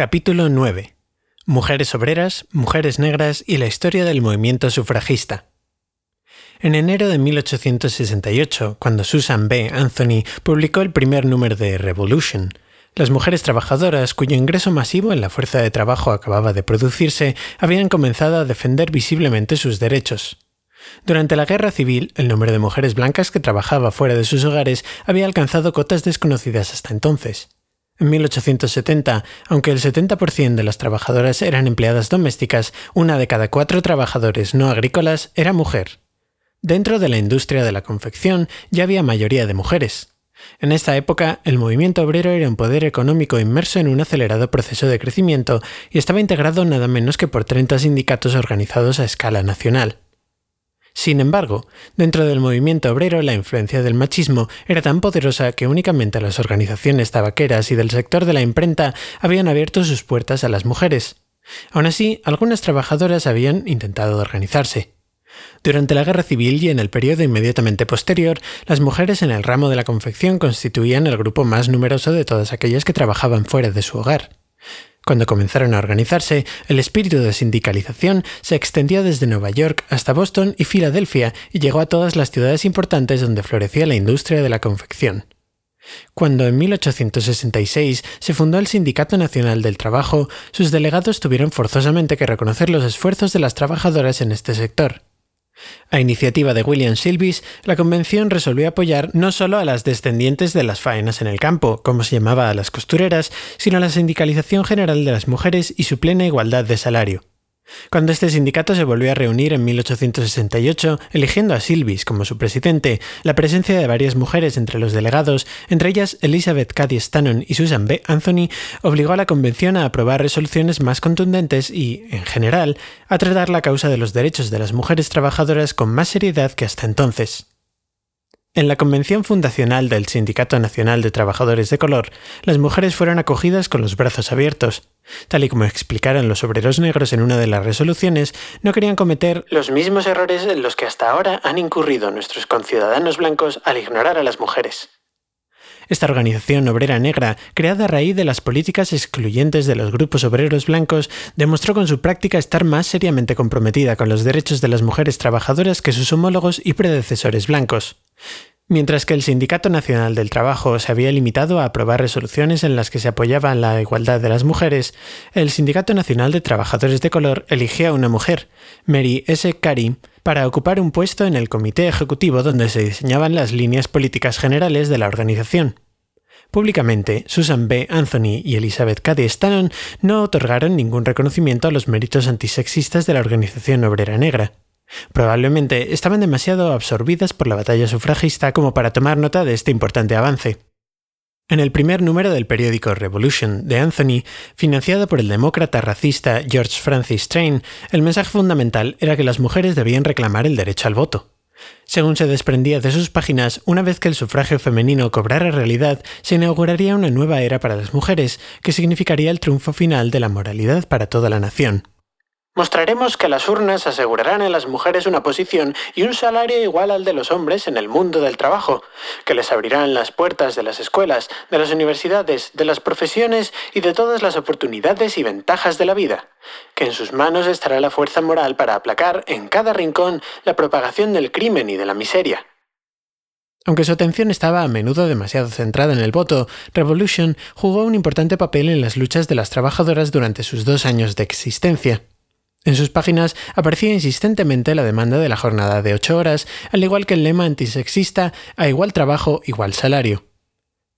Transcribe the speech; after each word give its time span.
Capítulo 0.00 0.48
9. 0.48 0.96
Mujeres 1.44 1.94
obreras, 1.94 2.46
mujeres 2.52 2.98
negras 2.98 3.44
y 3.46 3.58
la 3.58 3.66
historia 3.66 4.06
del 4.06 4.22
movimiento 4.22 4.70
sufragista. 4.70 5.50
En 6.58 6.74
enero 6.74 7.06
de 7.10 7.18
1868, 7.18 8.78
cuando 8.80 9.04
Susan 9.04 9.48
B. 9.48 9.70
Anthony 9.70 10.24
publicó 10.42 10.80
el 10.80 10.90
primer 10.90 11.26
número 11.26 11.54
de 11.54 11.76
Revolution, 11.76 12.48
las 12.94 13.10
mujeres 13.10 13.42
trabajadoras, 13.42 14.14
cuyo 14.14 14.36
ingreso 14.36 14.70
masivo 14.70 15.12
en 15.12 15.20
la 15.20 15.28
fuerza 15.28 15.60
de 15.60 15.70
trabajo 15.70 16.12
acababa 16.12 16.54
de 16.54 16.62
producirse, 16.62 17.36
habían 17.58 17.90
comenzado 17.90 18.38
a 18.38 18.46
defender 18.46 18.90
visiblemente 18.90 19.58
sus 19.58 19.80
derechos. 19.80 20.38
Durante 21.04 21.36
la 21.36 21.44
guerra 21.44 21.72
civil, 21.72 22.14
el 22.16 22.26
número 22.26 22.52
de 22.52 22.58
mujeres 22.58 22.94
blancas 22.94 23.30
que 23.30 23.38
trabajaba 23.38 23.90
fuera 23.90 24.14
de 24.14 24.24
sus 24.24 24.46
hogares 24.46 24.82
había 25.04 25.26
alcanzado 25.26 25.74
cotas 25.74 26.04
desconocidas 26.04 26.72
hasta 26.72 26.94
entonces. 26.94 27.50
En 28.00 28.08
1870, 28.08 29.24
aunque 29.48 29.70
el 29.70 29.78
70% 29.78 30.54
de 30.54 30.64
las 30.64 30.78
trabajadoras 30.78 31.42
eran 31.42 31.66
empleadas 31.66 32.08
domésticas, 32.08 32.72
una 32.94 33.18
de 33.18 33.26
cada 33.26 33.50
cuatro 33.50 33.82
trabajadores 33.82 34.54
no 34.54 34.70
agrícolas 34.70 35.30
era 35.34 35.52
mujer. 35.52 36.00
Dentro 36.62 36.98
de 36.98 37.10
la 37.10 37.18
industria 37.18 37.62
de 37.62 37.72
la 37.72 37.82
confección 37.82 38.48
ya 38.70 38.84
había 38.84 39.02
mayoría 39.02 39.46
de 39.46 39.52
mujeres. 39.52 40.14
En 40.60 40.72
esta 40.72 40.96
época, 40.96 41.40
el 41.44 41.58
movimiento 41.58 42.02
obrero 42.02 42.30
era 42.30 42.48
un 42.48 42.56
poder 42.56 42.84
económico 42.84 43.38
inmerso 43.38 43.78
en 43.78 43.88
un 43.88 44.00
acelerado 44.00 44.50
proceso 44.50 44.86
de 44.86 44.98
crecimiento 44.98 45.60
y 45.90 45.98
estaba 45.98 46.20
integrado 46.20 46.64
nada 46.64 46.88
menos 46.88 47.18
que 47.18 47.28
por 47.28 47.44
30 47.44 47.80
sindicatos 47.80 48.34
organizados 48.34 48.98
a 48.98 49.04
escala 49.04 49.42
nacional. 49.42 49.98
Sin 50.92 51.20
embargo, 51.20 51.66
dentro 51.96 52.24
del 52.26 52.40
movimiento 52.40 52.90
obrero 52.90 53.22
la 53.22 53.34
influencia 53.34 53.82
del 53.82 53.94
machismo 53.94 54.48
era 54.66 54.82
tan 54.82 55.00
poderosa 55.00 55.52
que 55.52 55.66
únicamente 55.66 56.20
las 56.20 56.38
organizaciones 56.38 57.10
tabaqueras 57.10 57.70
y 57.70 57.76
del 57.76 57.90
sector 57.90 58.24
de 58.24 58.32
la 58.32 58.42
imprenta 58.42 58.94
habían 59.20 59.48
abierto 59.48 59.84
sus 59.84 60.02
puertas 60.02 60.44
a 60.44 60.48
las 60.48 60.64
mujeres. 60.64 61.16
Aún 61.70 61.86
así, 61.86 62.20
algunas 62.24 62.60
trabajadoras 62.60 63.26
habían 63.26 63.66
intentado 63.66 64.18
organizarse. 64.18 64.94
Durante 65.62 65.94
la 65.94 66.04
Guerra 66.04 66.22
Civil 66.22 66.62
y 66.62 66.70
en 66.70 66.78
el 66.78 66.90
periodo 66.90 67.22
inmediatamente 67.22 67.86
posterior, 67.86 68.38
las 68.66 68.80
mujeres 68.80 69.22
en 69.22 69.30
el 69.30 69.42
ramo 69.42 69.68
de 69.68 69.76
la 69.76 69.84
confección 69.84 70.38
constituían 70.38 71.06
el 71.06 71.16
grupo 71.16 71.44
más 71.44 71.68
numeroso 71.68 72.12
de 72.12 72.24
todas 72.24 72.52
aquellas 72.52 72.84
que 72.84 72.92
trabajaban 72.92 73.44
fuera 73.44 73.70
de 73.70 73.82
su 73.82 73.98
hogar. 73.98 74.30
Cuando 75.10 75.26
comenzaron 75.26 75.74
a 75.74 75.78
organizarse, 75.80 76.46
el 76.68 76.78
espíritu 76.78 77.18
de 77.18 77.32
sindicalización 77.32 78.22
se 78.42 78.54
extendió 78.54 79.02
desde 79.02 79.26
Nueva 79.26 79.50
York 79.50 79.84
hasta 79.88 80.12
Boston 80.12 80.54
y 80.56 80.62
Filadelfia 80.62 81.34
y 81.50 81.58
llegó 81.58 81.80
a 81.80 81.86
todas 81.86 82.14
las 82.14 82.30
ciudades 82.30 82.64
importantes 82.64 83.20
donde 83.20 83.42
florecía 83.42 83.86
la 83.86 83.96
industria 83.96 84.40
de 84.40 84.48
la 84.48 84.60
confección. 84.60 85.24
Cuando 86.14 86.46
en 86.46 86.56
1866 86.58 88.04
se 88.20 88.34
fundó 88.34 88.60
el 88.60 88.68
Sindicato 88.68 89.18
Nacional 89.18 89.62
del 89.62 89.78
Trabajo, 89.78 90.28
sus 90.52 90.70
delegados 90.70 91.18
tuvieron 91.18 91.50
forzosamente 91.50 92.16
que 92.16 92.26
reconocer 92.26 92.70
los 92.70 92.84
esfuerzos 92.84 93.32
de 93.32 93.40
las 93.40 93.54
trabajadoras 93.54 94.20
en 94.20 94.30
este 94.30 94.54
sector. 94.54 95.02
A 95.90 96.00
iniciativa 96.00 96.54
de 96.54 96.62
William 96.62 96.96
Silvis, 96.96 97.42
la 97.64 97.76
convención 97.76 98.30
resolvió 98.30 98.68
apoyar 98.68 99.10
no 99.12 99.32
solo 99.32 99.58
a 99.58 99.64
las 99.64 99.84
descendientes 99.84 100.52
de 100.52 100.62
las 100.62 100.80
faenas 100.80 101.20
en 101.20 101.26
el 101.26 101.40
campo, 101.40 101.82
como 101.82 102.04
se 102.04 102.16
llamaba 102.16 102.50
a 102.50 102.54
las 102.54 102.70
costureras, 102.70 103.32
sino 103.56 103.78
a 103.78 103.80
la 103.80 103.90
sindicalización 103.90 104.64
general 104.64 105.04
de 105.04 105.12
las 105.12 105.28
mujeres 105.28 105.74
y 105.76 105.84
su 105.84 105.98
plena 105.98 106.26
igualdad 106.26 106.64
de 106.64 106.76
salario. 106.76 107.29
Cuando 107.90 108.12
este 108.12 108.30
sindicato 108.30 108.74
se 108.74 108.84
volvió 108.84 109.10
a 109.10 109.14
reunir 109.14 109.52
en 109.52 109.64
1868, 109.64 110.98
eligiendo 111.12 111.54
a 111.54 111.60
Silvis 111.60 112.04
como 112.04 112.24
su 112.24 112.38
presidente, 112.38 113.00
la 113.22 113.34
presencia 113.34 113.78
de 113.78 113.86
varias 113.86 114.16
mujeres 114.16 114.56
entre 114.56 114.78
los 114.78 114.92
delegados, 114.92 115.46
entre 115.68 115.88
ellas 115.90 116.18
Elizabeth 116.20 116.72
Cady 116.72 116.96
Stanton 116.96 117.44
y 117.46 117.54
Susan 117.54 117.86
B. 117.86 118.02
Anthony, 118.06 118.48
obligó 118.82 119.12
a 119.12 119.16
la 119.16 119.26
convención 119.26 119.76
a 119.76 119.84
aprobar 119.84 120.22
resoluciones 120.22 120.80
más 120.80 121.00
contundentes 121.00 121.70
y, 121.70 122.04
en 122.10 122.24
general, 122.24 122.78
a 123.08 123.18
tratar 123.18 123.48
la 123.48 123.62
causa 123.62 123.88
de 123.88 123.96
los 123.96 124.12
derechos 124.12 124.50
de 124.50 124.58
las 124.58 124.72
mujeres 124.72 125.08
trabajadoras 125.08 125.74
con 125.74 125.90
más 125.90 126.08
seriedad 126.08 126.52
que 126.52 126.64
hasta 126.64 126.86
entonces. 126.86 127.49
En 128.52 128.66
la 128.66 128.74
convención 128.74 129.22
fundacional 129.22 129.88
del 129.88 130.06
Sindicato 130.08 130.58
Nacional 130.58 131.02
de 131.02 131.12
Trabajadores 131.12 131.70
de 131.70 131.78
Color, 131.78 132.10
las 132.42 132.58
mujeres 132.58 132.96
fueron 132.96 133.20
acogidas 133.20 133.68
con 133.68 133.80
los 133.80 133.94
brazos 133.94 134.32
abiertos. 134.32 134.88
Tal 135.28 135.44
y 135.44 135.48
como 135.48 135.64
explicaron 135.64 136.28
los 136.28 136.42
obreros 136.42 136.80
negros 136.80 137.12
en 137.12 137.22
una 137.22 137.38
de 137.38 137.46
las 137.46 137.64
resoluciones, 137.64 138.34
no 138.62 138.72
querían 138.72 138.96
cometer 138.96 139.44
los 139.50 139.70
mismos 139.70 140.08
errores 140.08 140.46
en 140.46 140.62
los 140.62 140.74
que 140.74 140.84
hasta 140.84 141.10
ahora 141.10 141.40
han 141.44 141.58
incurrido 141.58 142.10
nuestros 142.10 142.46
conciudadanos 142.46 143.18
blancos 143.18 143.60
al 143.64 143.78
ignorar 143.78 144.18
a 144.18 144.24
las 144.24 144.40
mujeres. 144.40 144.99
Esta 145.90 146.06
organización 146.06 146.68
obrera 146.68 147.00
negra, 147.00 147.36
creada 147.52 147.86
a 147.86 147.88
raíz 147.88 148.14
de 148.14 148.24
las 148.24 148.40
políticas 148.40 148.92
excluyentes 148.92 149.66
de 149.66 149.74
los 149.74 149.90
grupos 149.90 150.22
obreros 150.22 150.66
blancos, 150.66 151.10
demostró 151.34 151.74
con 151.74 151.88
su 151.88 152.00
práctica 152.00 152.38
estar 152.38 152.62
más 152.62 152.86
seriamente 152.86 153.34
comprometida 153.34 153.96
con 153.96 154.08
los 154.08 154.22
derechos 154.22 154.60
de 154.60 154.68
las 154.68 154.82
mujeres 154.82 155.18
trabajadoras 155.18 155.82
que 155.82 155.90
sus 155.90 156.12
homólogos 156.12 156.62
y 156.64 156.74
predecesores 156.74 157.48
blancos. 157.48 157.96
Mientras 158.72 159.04
que 159.04 159.14
el 159.14 159.22
Sindicato 159.22 159.68
Nacional 159.68 160.14
del 160.14 160.30
Trabajo 160.30 160.78
se 160.78 160.92
había 160.92 161.10
limitado 161.10 161.58
a 161.58 161.64
aprobar 161.64 162.00
resoluciones 162.00 162.62
en 162.62 162.76
las 162.76 162.88
que 162.88 163.00
se 163.00 163.08
apoyaba 163.08 163.52
la 163.56 163.80
igualdad 163.80 164.20
de 164.20 164.28
las 164.28 164.44
mujeres, 164.44 164.94
el 165.32 165.50
Sindicato 165.50 165.92
Nacional 165.92 166.30
de 166.30 166.40
Trabajadores 166.40 167.00
de 167.00 167.10
Color 167.10 167.46
eligió 167.48 167.88
a 167.88 167.92
una 167.92 168.08
mujer, 168.08 168.48
Mary 168.86 169.24
S. 169.26 169.54
Carey, 169.54 169.96
para 170.22 170.46
ocupar 170.46 170.78
un 170.78 170.92
puesto 170.92 171.26
en 171.26 171.34
el 171.34 171.48
comité 171.48 171.88
ejecutivo 171.88 172.44
donde 172.44 172.68
se 172.68 172.84
diseñaban 172.84 173.34
las 173.34 173.50
líneas 173.50 173.88
políticas 173.88 174.38
generales 174.38 174.88
de 174.88 174.98
la 174.98 175.08
organización. 175.08 175.80
Públicamente, 176.52 177.24
Susan 177.26 177.66
B. 177.66 177.88
Anthony 177.90 178.40
y 178.44 178.54
Elizabeth 178.54 179.00
Cady 179.00 179.24
Stanton 179.24 179.72
no 180.00 180.22
otorgaron 180.22 180.76
ningún 180.76 181.04
reconocimiento 181.04 181.66
a 181.66 181.72
los 181.72 181.88
méritos 181.88 182.28
antisexistas 182.28 183.04
de 183.04 183.14
la 183.14 183.20
organización 183.20 183.82
obrera 183.82 184.16
negra. 184.16 184.52
Probablemente 185.12 185.92
estaban 185.92 186.20
demasiado 186.20 186.72
absorbidas 186.72 187.32
por 187.32 187.46
la 187.46 187.56
batalla 187.56 187.86
sufragista 187.86 188.52
como 188.52 188.74
para 188.74 188.92
tomar 188.92 189.16
nota 189.18 189.44
de 189.44 189.54
este 189.54 189.70
importante 189.70 190.16
avance. 190.16 190.58
En 191.48 191.58
el 191.58 191.72
primer 191.72 192.00
número 192.00 192.30
del 192.30 192.46
periódico 192.46 192.94
Revolution 192.94 193.66
de 193.66 193.80
Anthony, 193.80 194.22
financiado 194.54 195.08
por 195.08 195.18
el 195.18 195.26
demócrata 195.26 195.80
racista 195.80 196.42
George 196.48 196.80
Francis 196.80 197.26
Train, 197.26 197.64
el 197.90 198.02
mensaje 198.02 198.30
fundamental 198.30 198.96
era 199.00 199.16
que 199.16 199.24
las 199.24 199.40
mujeres 199.40 199.74
debían 199.74 200.04
reclamar 200.04 200.46
el 200.46 200.54
derecho 200.54 200.86
al 200.86 200.94
voto. 200.94 201.32
Según 201.84 202.16
se 202.16 202.28
desprendía 202.28 202.78
de 202.78 202.92
sus 202.92 203.10
páginas, 203.10 203.62
una 203.64 203.82
vez 203.82 203.98
que 203.98 204.06
el 204.06 204.14
sufragio 204.14 204.60
femenino 204.60 205.10
cobrara 205.10 205.50
realidad, 205.50 206.04
se 206.22 206.36
inauguraría 206.36 206.94
una 206.94 207.10
nueva 207.10 207.42
era 207.42 207.58
para 207.58 207.76
las 207.76 207.94
mujeres, 207.94 208.38
que 208.62 208.72
significaría 208.72 209.32
el 209.32 209.40
triunfo 209.40 209.72
final 209.72 210.12
de 210.12 210.20
la 210.20 210.28
moralidad 210.28 210.86
para 210.86 211.08
toda 211.08 211.30
la 211.30 211.40
nación. 211.40 211.82
Mostraremos 212.56 213.16
que 213.16 213.28
las 213.28 213.48
urnas 213.48 213.86
asegurarán 213.86 214.42
a 214.42 214.48
las 214.48 214.66
mujeres 214.66 215.06
una 215.06 215.22
posición 215.22 215.74
y 215.94 216.02
un 216.02 216.14
salario 216.14 216.60
igual 216.60 216.90
al 216.90 217.04
de 217.04 217.12
los 217.12 217.30
hombres 217.30 217.68
en 217.68 217.76
el 217.76 217.88
mundo 217.88 218.20
del 218.20 218.36
trabajo, 218.36 218.82
que 219.24 219.34
les 219.34 219.52
abrirán 219.52 219.94
las 219.94 220.10
puertas 220.10 220.56
de 220.56 220.64
las 220.64 220.80
escuelas, 220.80 221.30
de 221.50 221.58
las 221.60 221.70
universidades, 221.70 222.50
de 222.54 222.64
las 222.64 222.80
profesiones 222.80 223.52
y 223.72 223.80
de 223.80 223.92
todas 223.92 224.22
las 224.22 224.36
oportunidades 224.36 225.16
y 225.16 225.22
ventajas 225.22 225.78
de 225.78 225.84
la 225.84 225.94
vida, 225.94 226.28
que 226.74 226.86
en 226.86 226.92
sus 226.92 227.12
manos 227.12 227.46
estará 227.46 227.78
la 227.78 227.90
fuerza 227.90 228.20
moral 228.20 228.56
para 228.56 228.74
aplacar 228.74 229.22
en 229.28 229.46
cada 229.46 229.72
rincón 229.72 230.20
la 230.44 230.56
propagación 230.56 231.12
del 231.12 231.30
crimen 231.30 231.70
y 231.70 231.76
de 231.76 231.86
la 231.86 231.94
miseria. 231.94 232.44
Aunque 233.64 233.84
su 233.84 233.92
atención 233.92 234.30
estaba 234.32 234.62
a 234.62 234.68
menudo 234.68 235.06
demasiado 235.06 235.48
centrada 235.50 235.92
en 235.92 236.00
el 236.00 236.10
voto, 236.10 236.48
Revolution 236.74 237.36
jugó 237.54 237.84
un 237.84 237.94
importante 237.94 238.36
papel 238.36 238.70
en 238.70 238.80
las 238.80 238.96
luchas 238.96 239.28
de 239.28 239.36
las 239.36 239.50
trabajadoras 239.50 240.10
durante 240.10 240.42
sus 240.42 240.64
dos 240.64 240.84
años 240.84 241.14
de 241.14 241.22
existencia. 241.22 242.02
En 242.64 242.76
sus 242.76 242.90
páginas 242.90 243.36
aparecía 243.54 243.92
insistentemente 243.92 244.74
la 244.74 244.84
demanda 244.84 245.18
de 245.18 245.30
la 245.30 245.36
jornada 245.36 245.80
de 245.80 245.94
ocho 245.94 246.18
horas, 246.18 246.46
al 246.72 246.84
igual 246.84 247.06
que 247.06 247.14
el 247.14 247.24
lema 247.24 247.46
antisexista 247.46 248.34
a 248.56 248.68
igual 248.68 248.92
trabajo, 248.92 249.40
igual 249.46 249.72
salario. 249.72 250.26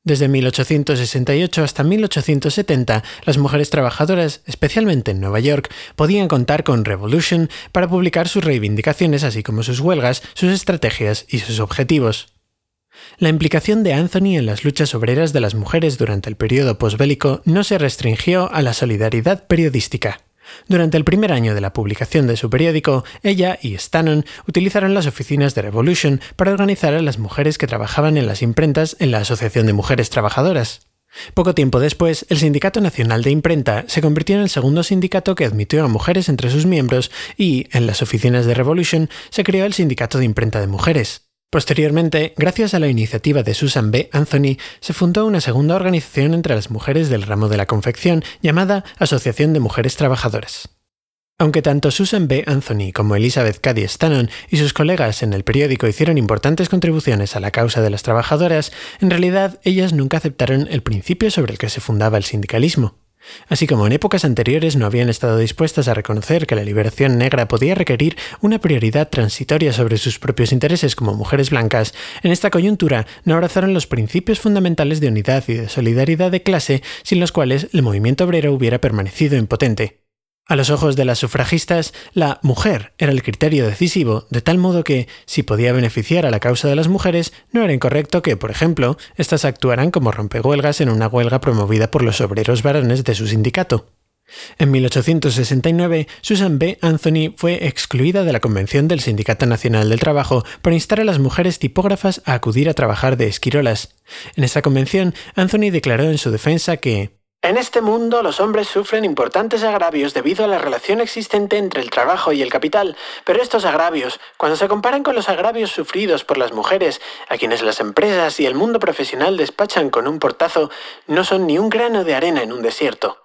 Desde 0.04 0.26
1868 0.26 1.62
hasta 1.62 1.84
1870, 1.84 3.04
las 3.24 3.38
mujeres 3.38 3.70
trabajadoras, 3.70 4.42
especialmente 4.46 5.12
en 5.12 5.20
Nueva 5.20 5.38
York, 5.38 5.72
podían 5.94 6.26
contar 6.26 6.64
con 6.64 6.84
Revolution 6.84 7.48
para 7.70 7.88
publicar 7.88 8.26
sus 8.26 8.42
reivindicaciones, 8.42 9.22
así 9.22 9.44
como 9.44 9.62
sus 9.62 9.78
huelgas, 9.78 10.24
sus 10.34 10.50
estrategias 10.50 11.26
y 11.28 11.38
sus 11.38 11.60
objetivos. 11.60 12.32
La 13.18 13.28
implicación 13.28 13.84
de 13.84 13.92
Anthony 13.92 14.36
en 14.36 14.46
las 14.46 14.64
luchas 14.64 14.96
obreras 14.96 15.32
de 15.32 15.40
las 15.40 15.54
mujeres 15.54 15.96
durante 15.96 16.28
el 16.28 16.36
periodo 16.36 16.78
posbélico 16.78 17.40
no 17.44 17.62
se 17.62 17.78
restringió 17.78 18.52
a 18.52 18.60
la 18.62 18.74
solidaridad 18.74 19.46
periodística. 19.46 20.18
Durante 20.68 20.96
el 20.96 21.04
primer 21.04 21.32
año 21.32 21.54
de 21.54 21.60
la 21.60 21.72
publicación 21.72 22.26
de 22.26 22.36
su 22.36 22.50
periódico, 22.50 23.04
ella 23.22 23.58
y 23.62 23.76
Stannon 23.76 24.24
utilizaron 24.46 24.94
las 24.94 25.06
oficinas 25.06 25.54
de 25.54 25.62
Revolution 25.62 26.20
para 26.36 26.52
organizar 26.52 26.94
a 26.94 27.02
las 27.02 27.18
mujeres 27.18 27.58
que 27.58 27.66
trabajaban 27.66 28.16
en 28.16 28.26
las 28.26 28.42
imprentas 28.42 28.96
en 28.98 29.10
la 29.10 29.18
Asociación 29.18 29.66
de 29.66 29.72
Mujeres 29.72 30.10
Trabajadoras. 30.10 30.86
Poco 31.34 31.54
tiempo 31.54 31.78
después, 31.78 32.24
el 32.30 32.38
Sindicato 32.38 32.80
Nacional 32.80 33.22
de 33.22 33.30
Imprenta 33.30 33.84
se 33.86 34.00
convirtió 34.00 34.36
en 34.36 34.42
el 34.42 34.48
segundo 34.48 34.82
sindicato 34.82 35.34
que 35.34 35.44
admitió 35.44 35.84
a 35.84 35.88
mujeres 35.88 36.28
entre 36.28 36.50
sus 36.50 36.66
miembros 36.66 37.10
y, 37.36 37.66
en 37.72 37.86
las 37.86 38.02
oficinas 38.02 38.46
de 38.46 38.54
Revolution, 38.54 39.10
se 39.30 39.44
creó 39.44 39.66
el 39.66 39.74
Sindicato 39.74 40.18
de 40.18 40.24
Imprenta 40.24 40.60
de 40.60 40.68
Mujeres. 40.68 41.31
Posteriormente, 41.52 42.32
gracias 42.38 42.72
a 42.72 42.78
la 42.78 42.88
iniciativa 42.88 43.42
de 43.42 43.52
Susan 43.52 43.90
B. 43.90 44.08
Anthony, 44.10 44.56
se 44.80 44.94
fundó 44.94 45.26
una 45.26 45.42
segunda 45.42 45.76
organización 45.76 46.32
entre 46.32 46.54
las 46.54 46.70
mujeres 46.70 47.10
del 47.10 47.24
ramo 47.24 47.48
de 47.50 47.58
la 47.58 47.66
confección 47.66 48.24
llamada 48.40 48.84
Asociación 48.98 49.52
de 49.52 49.60
Mujeres 49.60 49.96
Trabajadoras. 49.96 50.70
Aunque 51.38 51.60
tanto 51.60 51.90
Susan 51.90 52.26
B. 52.26 52.44
Anthony 52.46 52.92
como 52.94 53.16
Elizabeth 53.16 53.60
Cady 53.60 53.82
Stanton 53.82 54.30
y 54.48 54.56
sus 54.56 54.72
colegas 54.72 55.22
en 55.22 55.34
el 55.34 55.44
periódico 55.44 55.86
hicieron 55.86 56.16
importantes 56.16 56.70
contribuciones 56.70 57.36
a 57.36 57.40
la 57.40 57.50
causa 57.50 57.82
de 57.82 57.90
las 57.90 58.02
trabajadoras, 58.02 58.72
en 59.02 59.10
realidad 59.10 59.60
ellas 59.62 59.92
nunca 59.92 60.16
aceptaron 60.16 60.68
el 60.70 60.82
principio 60.82 61.30
sobre 61.30 61.52
el 61.52 61.58
que 61.58 61.68
se 61.68 61.82
fundaba 61.82 62.16
el 62.16 62.24
sindicalismo. 62.24 63.01
Así 63.48 63.66
como 63.66 63.86
en 63.86 63.92
épocas 63.92 64.24
anteriores 64.24 64.76
no 64.76 64.86
habían 64.86 65.08
estado 65.08 65.38
dispuestas 65.38 65.88
a 65.88 65.94
reconocer 65.94 66.46
que 66.46 66.54
la 66.54 66.64
liberación 66.64 67.18
negra 67.18 67.48
podía 67.48 67.74
requerir 67.74 68.16
una 68.40 68.58
prioridad 68.58 69.08
transitoria 69.08 69.72
sobre 69.72 69.98
sus 69.98 70.18
propios 70.18 70.52
intereses 70.52 70.96
como 70.96 71.14
mujeres 71.14 71.50
blancas, 71.50 71.94
en 72.22 72.32
esta 72.32 72.50
coyuntura 72.50 73.06
no 73.24 73.34
abrazaron 73.34 73.74
los 73.74 73.86
principios 73.86 74.40
fundamentales 74.40 75.00
de 75.00 75.08
unidad 75.08 75.44
y 75.48 75.54
de 75.54 75.68
solidaridad 75.68 76.30
de 76.30 76.42
clase 76.42 76.82
sin 77.02 77.20
los 77.20 77.32
cuales 77.32 77.68
el 77.72 77.82
movimiento 77.82 78.24
obrero 78.24 78.52
hubiera 78.52 78.80
permanecido 78.80 79.36
impotente. 79.36 80.01
A 80.46 80.56
los 80.56 80.70
ojos 80.70 80.96
de 80.96 81.04
las 81.04 81.20
sufragistas, 81.20 81.94
la 82.12 82.40
mujer 82.42 82.94
era 82.98 83.12
el 83.12 83.22
criterio 83.22 83.64
decisivo, 83.66 84.26
de 84.28 84.40
tal 84.40 84.58
modo 84.58 84.82
que, 84.82 85.06
si 85.24 85.44
podía 85.44 85.72
beneficiar 85.72 86.26
a 86.26 86.30
la 86.30 86.40
causa 86.40 86.66
de 86.68 86.74
las 86.74 86.88
mujeres, 86.88 87.32
no 87.52 87.62
era 87.62 87.72
incorrecto 87.72 88.22
que, 88.22 88.36
por 88.36 88.50
ejemplo, 88.50 88.98
éstas 89.16 89.44
actuaran 89.44 89.92
como 89.92 90.10
rompehuelgas 90.10 90.80
en 90.80 90.88
una 90.88 91.06
huelga 91.06 91.40
promovida 91.40 91.90
por 91.90 92.02
los 92.02 92.20
obreros 92.20 92.62
varones 92.62 93.04
de 93.04 93.14
su 93.14 93.28
sindicato. 93.28 93.86
En 94.58 94.70
1869, 94.70 96.08
Susan 96.22 96.58
B. 96.58 96.78
Anthony 96.80 97.34
fue 97.36 97.66
excluida 97.66 98.24
de 98.24 98.32
la 98.32 98.40
Convención 98.40 98.88
del 98.88 99.00
Sindicato 99.00 99.46
Nacional 99.46 99.90
del 99.90 100.00
Trabajo 100.00 100.44
por 100.60 100.72
instar 100.72 101.00
a 101.00 101.04
las 101.04 101.18
mujeres 101.18 101.58
tipógrafas 101.58 102.22
a 102.24 102.34
acudir 102.34 102.68
a 102.68 102.74
trabajar 102.74 103.16
de 103.16 103.26
esquirolas. 103.26 103.94
En 104.36 104.44
esta 104.44 104.62
convención, 104.62 105.14
Anthony 105.34 105.70
declaró 105.70 106.04
en 106.04 106.18
su 106.18 106.30
defensa 106.30 106.78
que 106.78 107.21
en 107.42 107.56
este 107.56 107.80
mundo 107.80 108.22
los 108.22 108.40
hombres 108.40 108.68
sufren 108.68 109.04
importantes 109.04 109.64
agravios 109.64 110.14
debido 110.14 110.44
a 110.44 110.48
la 110.48 110.58
relación 110.58 111.00
existente 111.00 111.58
entre 111.58 111.82
el 111.82 111.90
trabajo 111.90 112.32
y 112.32 112.40
el 112.40 112.50
capital, 112.50 112.96
pero 113.24 113.42
estos 113.42 113.64
agravios, 113.64 114.20
cuando 114.36 114.56
se 114.56 114.68
comparan 114.68 115.02
con 115.02 115.14
los 115.16 115.28
agravios 115.28 115.70
sufridos 115.70 116.24
por 116.24 116.38
las 116.38 116.52
mujeres, 116.52 117.00
a 117.28 117.36
quienes 117.36 117.62
las 117.62 117.80
empresas 117.80 118.38
y 118.40 118.46
el 118.46 118.54
mundo 118.54 118.78
profesional 118.78 119.36
despachan 119.36 119.90
con 119.90 120.06
un 120.06 120.18
portazo, 120.18 120.70
no 121.08 121.24
son 121.24 121.46
ni 121.46 121.58
un 121.58 121.68
grano 121.68 122.04
de 122.04 122.14
arena 122.14 122.42
en 122.42 122.52
un 122.52 122.62
desierto. 122.62 123.18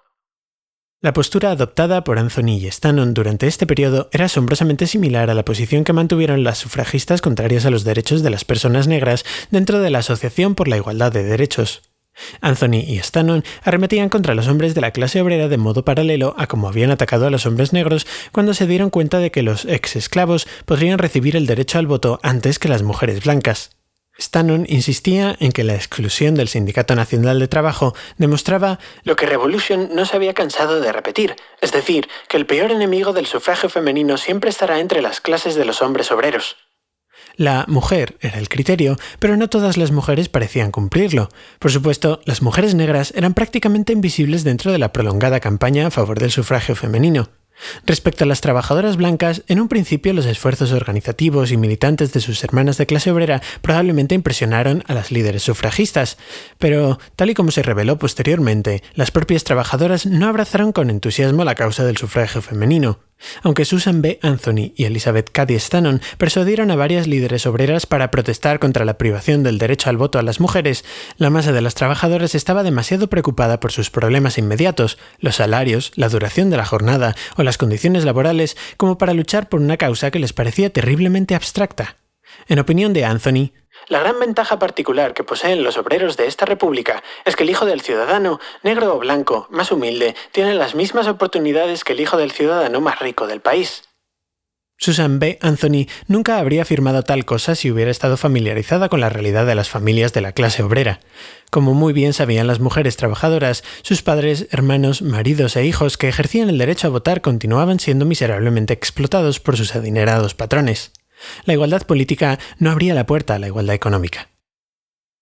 La 1.00 1.12
postura 1.12 1.52
adoptada 1.52 2.02
por 2.02 2.18
Anthony 2.18 2.58
y 2.58 2.68
Stannon 2.68 3.14
durante 3.14 3.46
este 3.46 3.68
periodo 3.68 4.08
era 4.10 4.24
asombrosamente 4.24 4.88
similar 4.88 5.30
a 5.30 5.34
la 5.34 5.44
posición 5.44 5.84
que 5.84 5.92
mantuvieron 5.92 6.42
las 6.42 6.58
sufragistas 6.58 7.20
contrarias 7.20 7.66
a 7.66 7.70
los 7.70 7.84
derechos 7.84 8.24
de 8.24 8.30
las 8.30 8.44
personas 8.44 8.88
negras 8.88 9.24
dentro 9.52 9.78
de 9.78 9.90
la 9.90 10.00
Asociación 10.00 10.56
por 10.56 10.66
la 10.66 10.76
Igualdad 10.76 11.12
de 11.12 11.22
Derechos. 11.22 11.87
Anthony 12.40 12.84
y 12.86 12.98
Stannon 12.98 13.44
arremetían 13.62 14.08
contra 14.08 14.34
los 14.34 14.48
hombres 14.48 14.74
de 14.74 14.80
la 14.80 14.90
clase 14.90 15.20
obrera 15.20 15.48
de 15.48 15.58
modo 15.58 15.84
paralelo 15.84 16.34
a 16.38 16.46
como 16.46 16.68
habían 16.68 16.90
atacado 16.90 17.26
a 17.26 17.30
los 17.30 17.46
hombres 17.46 17.72
negros 17.72 18.06
cuando 18.32 18.54
se 18.54 18.66
dieron 18.66 18.90
cuenta 18.90 19.18
de 19.18 19.30
que 19.30 19.42
los 19.42 19.64
ex 19.64 19.96
esclavos 19.96 20.46
podrían 20.64 20.98
recibir 20.98 21.36
el 21.36 21.46
derecho 21.46 21.78
al 21.78 21.86
voto 21.86 22.20
antes 22.22 22.58
que 22.58 22.68
las 22.68 22.82
mujeres 22.82 23.24
blancas. 23.24 23.70
Stannon 24.20 24.66
insistía 24.68 25.36
en 25.38 25.52
que 25.52 25.62
la 25.62 25.74
exclusión 25.74 26.34
del 26.34 26.48
Sindicato 26.48 26.94
Nacional 26.96 27.38
de 27.38 27.46
Trabajo 27.46 27.94
demostraba 28.16 28.80
lo 29.04 29.14
que 29.14 29.26
Revolution 29.26 29.90
no 29.94 30.04
se 30.06 30.16
había 30.16 30.34
cansado 30.34 30.80
de 30.80 30.92
repetir, 30.92 31.36
es 31.60 31.70
decir, 31.70 32.08
que 32.28 32.36
el 32.36 32.46
peor 32.46 32.72
enemigo 32.72 33.12
del 33.12 33.26
sufragio 33.26 33.68
femenino 33.68 34.16
siempre 34.16 34.50
estará 34.50 34.80
entre 34.80 35.02
las 35.02 35.20
clases 35.20 35.54
de 35.54 35.64
los 35.64 35.82
hombres 35.82 36.10
obreros. 36.10 36.56
La 37.38 37.66
mujer 37.68 38.16
era 38.20 38.40
el 38.40 38.48
criterio, 38.48 38.96
pero 39.20 39.36
no 39.36 39.48
todas 39.48 39.76
las 39.76 39.92
mujeres 39.92 40.28
parecían 40.28 40.72
cumplirlo. 40.72 41.28
Por 41.60 41.70
supuesto, 41.70 42.20
las 42.24 42.42
mujeres 42.42 42.74
negras 42.74 43.12
eran 43.14 43.32
prácticamente 43.32 43.92
invisibles 43.92 44.42
dentro 44.42 44.72
de 44.72 44.78
la 44.78 44.92
prolongada 44.92 45.38
campaña 45.38 45.86
a 45.86 45.92
favor 45.92 46.18
del 46.18 46.32
sufragio 46.32 46.74
femenino. 46.74 47.28
Respecto 47.86 48.24
a 48.24 48.26
las 48.26 48.40
trabajadoras 48.40 48.96
blancas, 48.96 49.44
en 49.46 49.60
un 49.60 49.68
principio 49.68 50.12
los 50.14 50.26
esfuerzos 50.26 50.72
organizativos 50.72 51.52
y 51.52 51.56
militantes 51.56 52.12
de 52.12 52.20
sus 52.20 52.42
hermanas 52.42 52.76
de 52.76 52.86
clase 52.86 53.12
obrera 53.12 53.40
probablemente 53.62 54.16
impresionaron 54.16 54.82
a 54.88 54.94
las 54.94 55.12
líderes 55.12 55.44
sufragistas, 55.44 56.18
pero, 56.58 56.98
tal 57.14 57.30
y 57.30 57.34
como 57.34 57.52
se 57.52 57.62
reveló 57.62 58.00
posteriormente, 58.00 58.82
las 58.94 59.12
propias 59.12 59.44
trabajadoras 59.44 60.06
no 60.06 60.26
abrazaron 60.26 60.72
con 60.72 60.90
entusiasmo 60.90 61.44
la 61.44 61.54
causa 61.54 61.84
del 61.84 61.98
sufragio 61.98 62.42
femenino. 62.42 62.98
Aunque 63.42 63.64
Susan 63.64 64.02
B. 64.02 64.18
Anthony 64.22 64.72
y 64.76 64.84
Elizabeth 64.84 65.30
Cady 65.30 65.54
Stanton 65.54 66.00
persuadieron 66.18 66.70
a 66.70 66.76
varias 66.76 67.06
líderes 67.06 67.46
obreras 67.46 67.86
para 67.86 68.10
protestar 68.10 68.58
contra 68.58 68.84
la 68.84 68.98
privación 68.98 69.42
del 69.42 69.58
derecho 69.58 69.90
al 69.90 69.96
voto 69.96 70.18
a 70.18 70.22
las 70.22 70.40
mujeres, 70.40 70.84
la 71.16 71.30
masa 71.30 71.52
de 71.52 71.60
las 71.60 71.74
trabajadoras 71.74 72.34
estaba 72.34 72.62
demasiado 72.62 73.08
preocupada 73.08 73.60
por 73.60 73.72
sus 73.72 73.90
problemas 73.90 74.38
inmediatos, 74.38 74.98
los 75.18 75.36
salarios, 75.36 75.92
la 75.96 76.08
duración 76.08 76.50
de 76.50 76.56
la 76.56 76.64
jornada 76.64 77.16
o 77.36 77.42
las 77.42 77.58
condiciones 77.58 78.04
laborales, 78.04 78.56
como 78.76 78.98
para 78.98 79.14
luchar 79.14 79.48
por 79.48 79.60
una 79.60 79.76
causa 79.76 80.10
que 80.10 80.18
les 80.18 80.32
parecía 80.32 80.70
terriblemente 80.70 81.34
abstracta. 81.34 81.96
En 82.46 82.58
opinión 82.58 82.92
de 82.92 83.04
Anthony, 83.04 83.52
la 83.88 84.00
gran 84.00 84.20
ventaja 84.20 84.58
particular 84.58 85.14
que 85.14 85.24
poseen 85.24 85.62
los 85.62 85.78
obreros 85.78 86.16
de 86.16 86.26
esta 86.26 86.44
república 86.44 87.02
es 87.24 87.36
que 87.36 87.44
el 87.44 87.50
hijo 87.50 87.66
del 87.66 87.80
ciudadano, 87.80 88.40
negro 88.62 88.94
o 88.94 88.98
blanco, 88.98 89.46
más 89.50 89.72
humilde, 89.72 90.14
tiene 90.32 90.54
las 90.54 90.74
mismas 90.74 91.08
oportunidades 91.08 91.84
que 91.84 91.94
el 91.94 92.00
hijo 92.00 92.16
del 92.16 92.32
ciudadano 92.32 92.80
más 92.80 92.98
rico 92.98 93.26
del 93.26 93.40
país. 93.40 93.82
Susan 94.80 95.18
B. 95.18 95.38
Anthony 95.42 95.88
nunca 96.06 96.38
habría 96.38 96.62
afirmado 96.62 97.02
tal 97.02 97.24
cosa 97.24 97.56
si 97.56 97.68
hubiera 97.70 97.90
estado 97.90 98.16
familiarizada 98.16 98.88
con 98.88 99.00
la 99.00 99.08
realidad 99.08 99.44
de 99.44 99.56
las 99.56 99.68
familias 99.68 100.12
de 100.12 100.20
la 100.20 100.30
clase 100.30 100.62
obrera. 100.62 101.00
Como 101.50 101.74
muy 101.74 101.92
bien 101.92 102.12
sabían 102.12 102.46
las 102.46 102.60
mujeres 102.60 102.96
trabajadoras, 102.96 103.64
sus 103.82 104.02
padres, 104.02 104.46
hermanos, 104.52 105.02
maridos 105.02 105.56
e 105.56 105.64
hijos 105.64 105.98
que 105.98 106.08
ejercían 106.08 106.48
el 106.48 106.58
derecho 106.58 106.86
a 106.86 106.90
votar 106.90 107.22
continuaban 107.22 107.80
siendo 107.80 108.04
miserablemente 108.04 108.72
explotados 108.72 109.40
por 109.40 109.56
sus 109.56 109.74
adinerados 109.74 110.34
patrones. 110.34 110.92
La 111.44 111.54
igualdad 111.54 111.86
política 111.86 112.38
no 112.58 112.70
abría 112.70 112.94
la 112.94 113.06
puerta 113.06 113.34
a 113.34 113.38
la 113.38 113.46
igualdad 113.46 113.74
económica. 113.74 114.28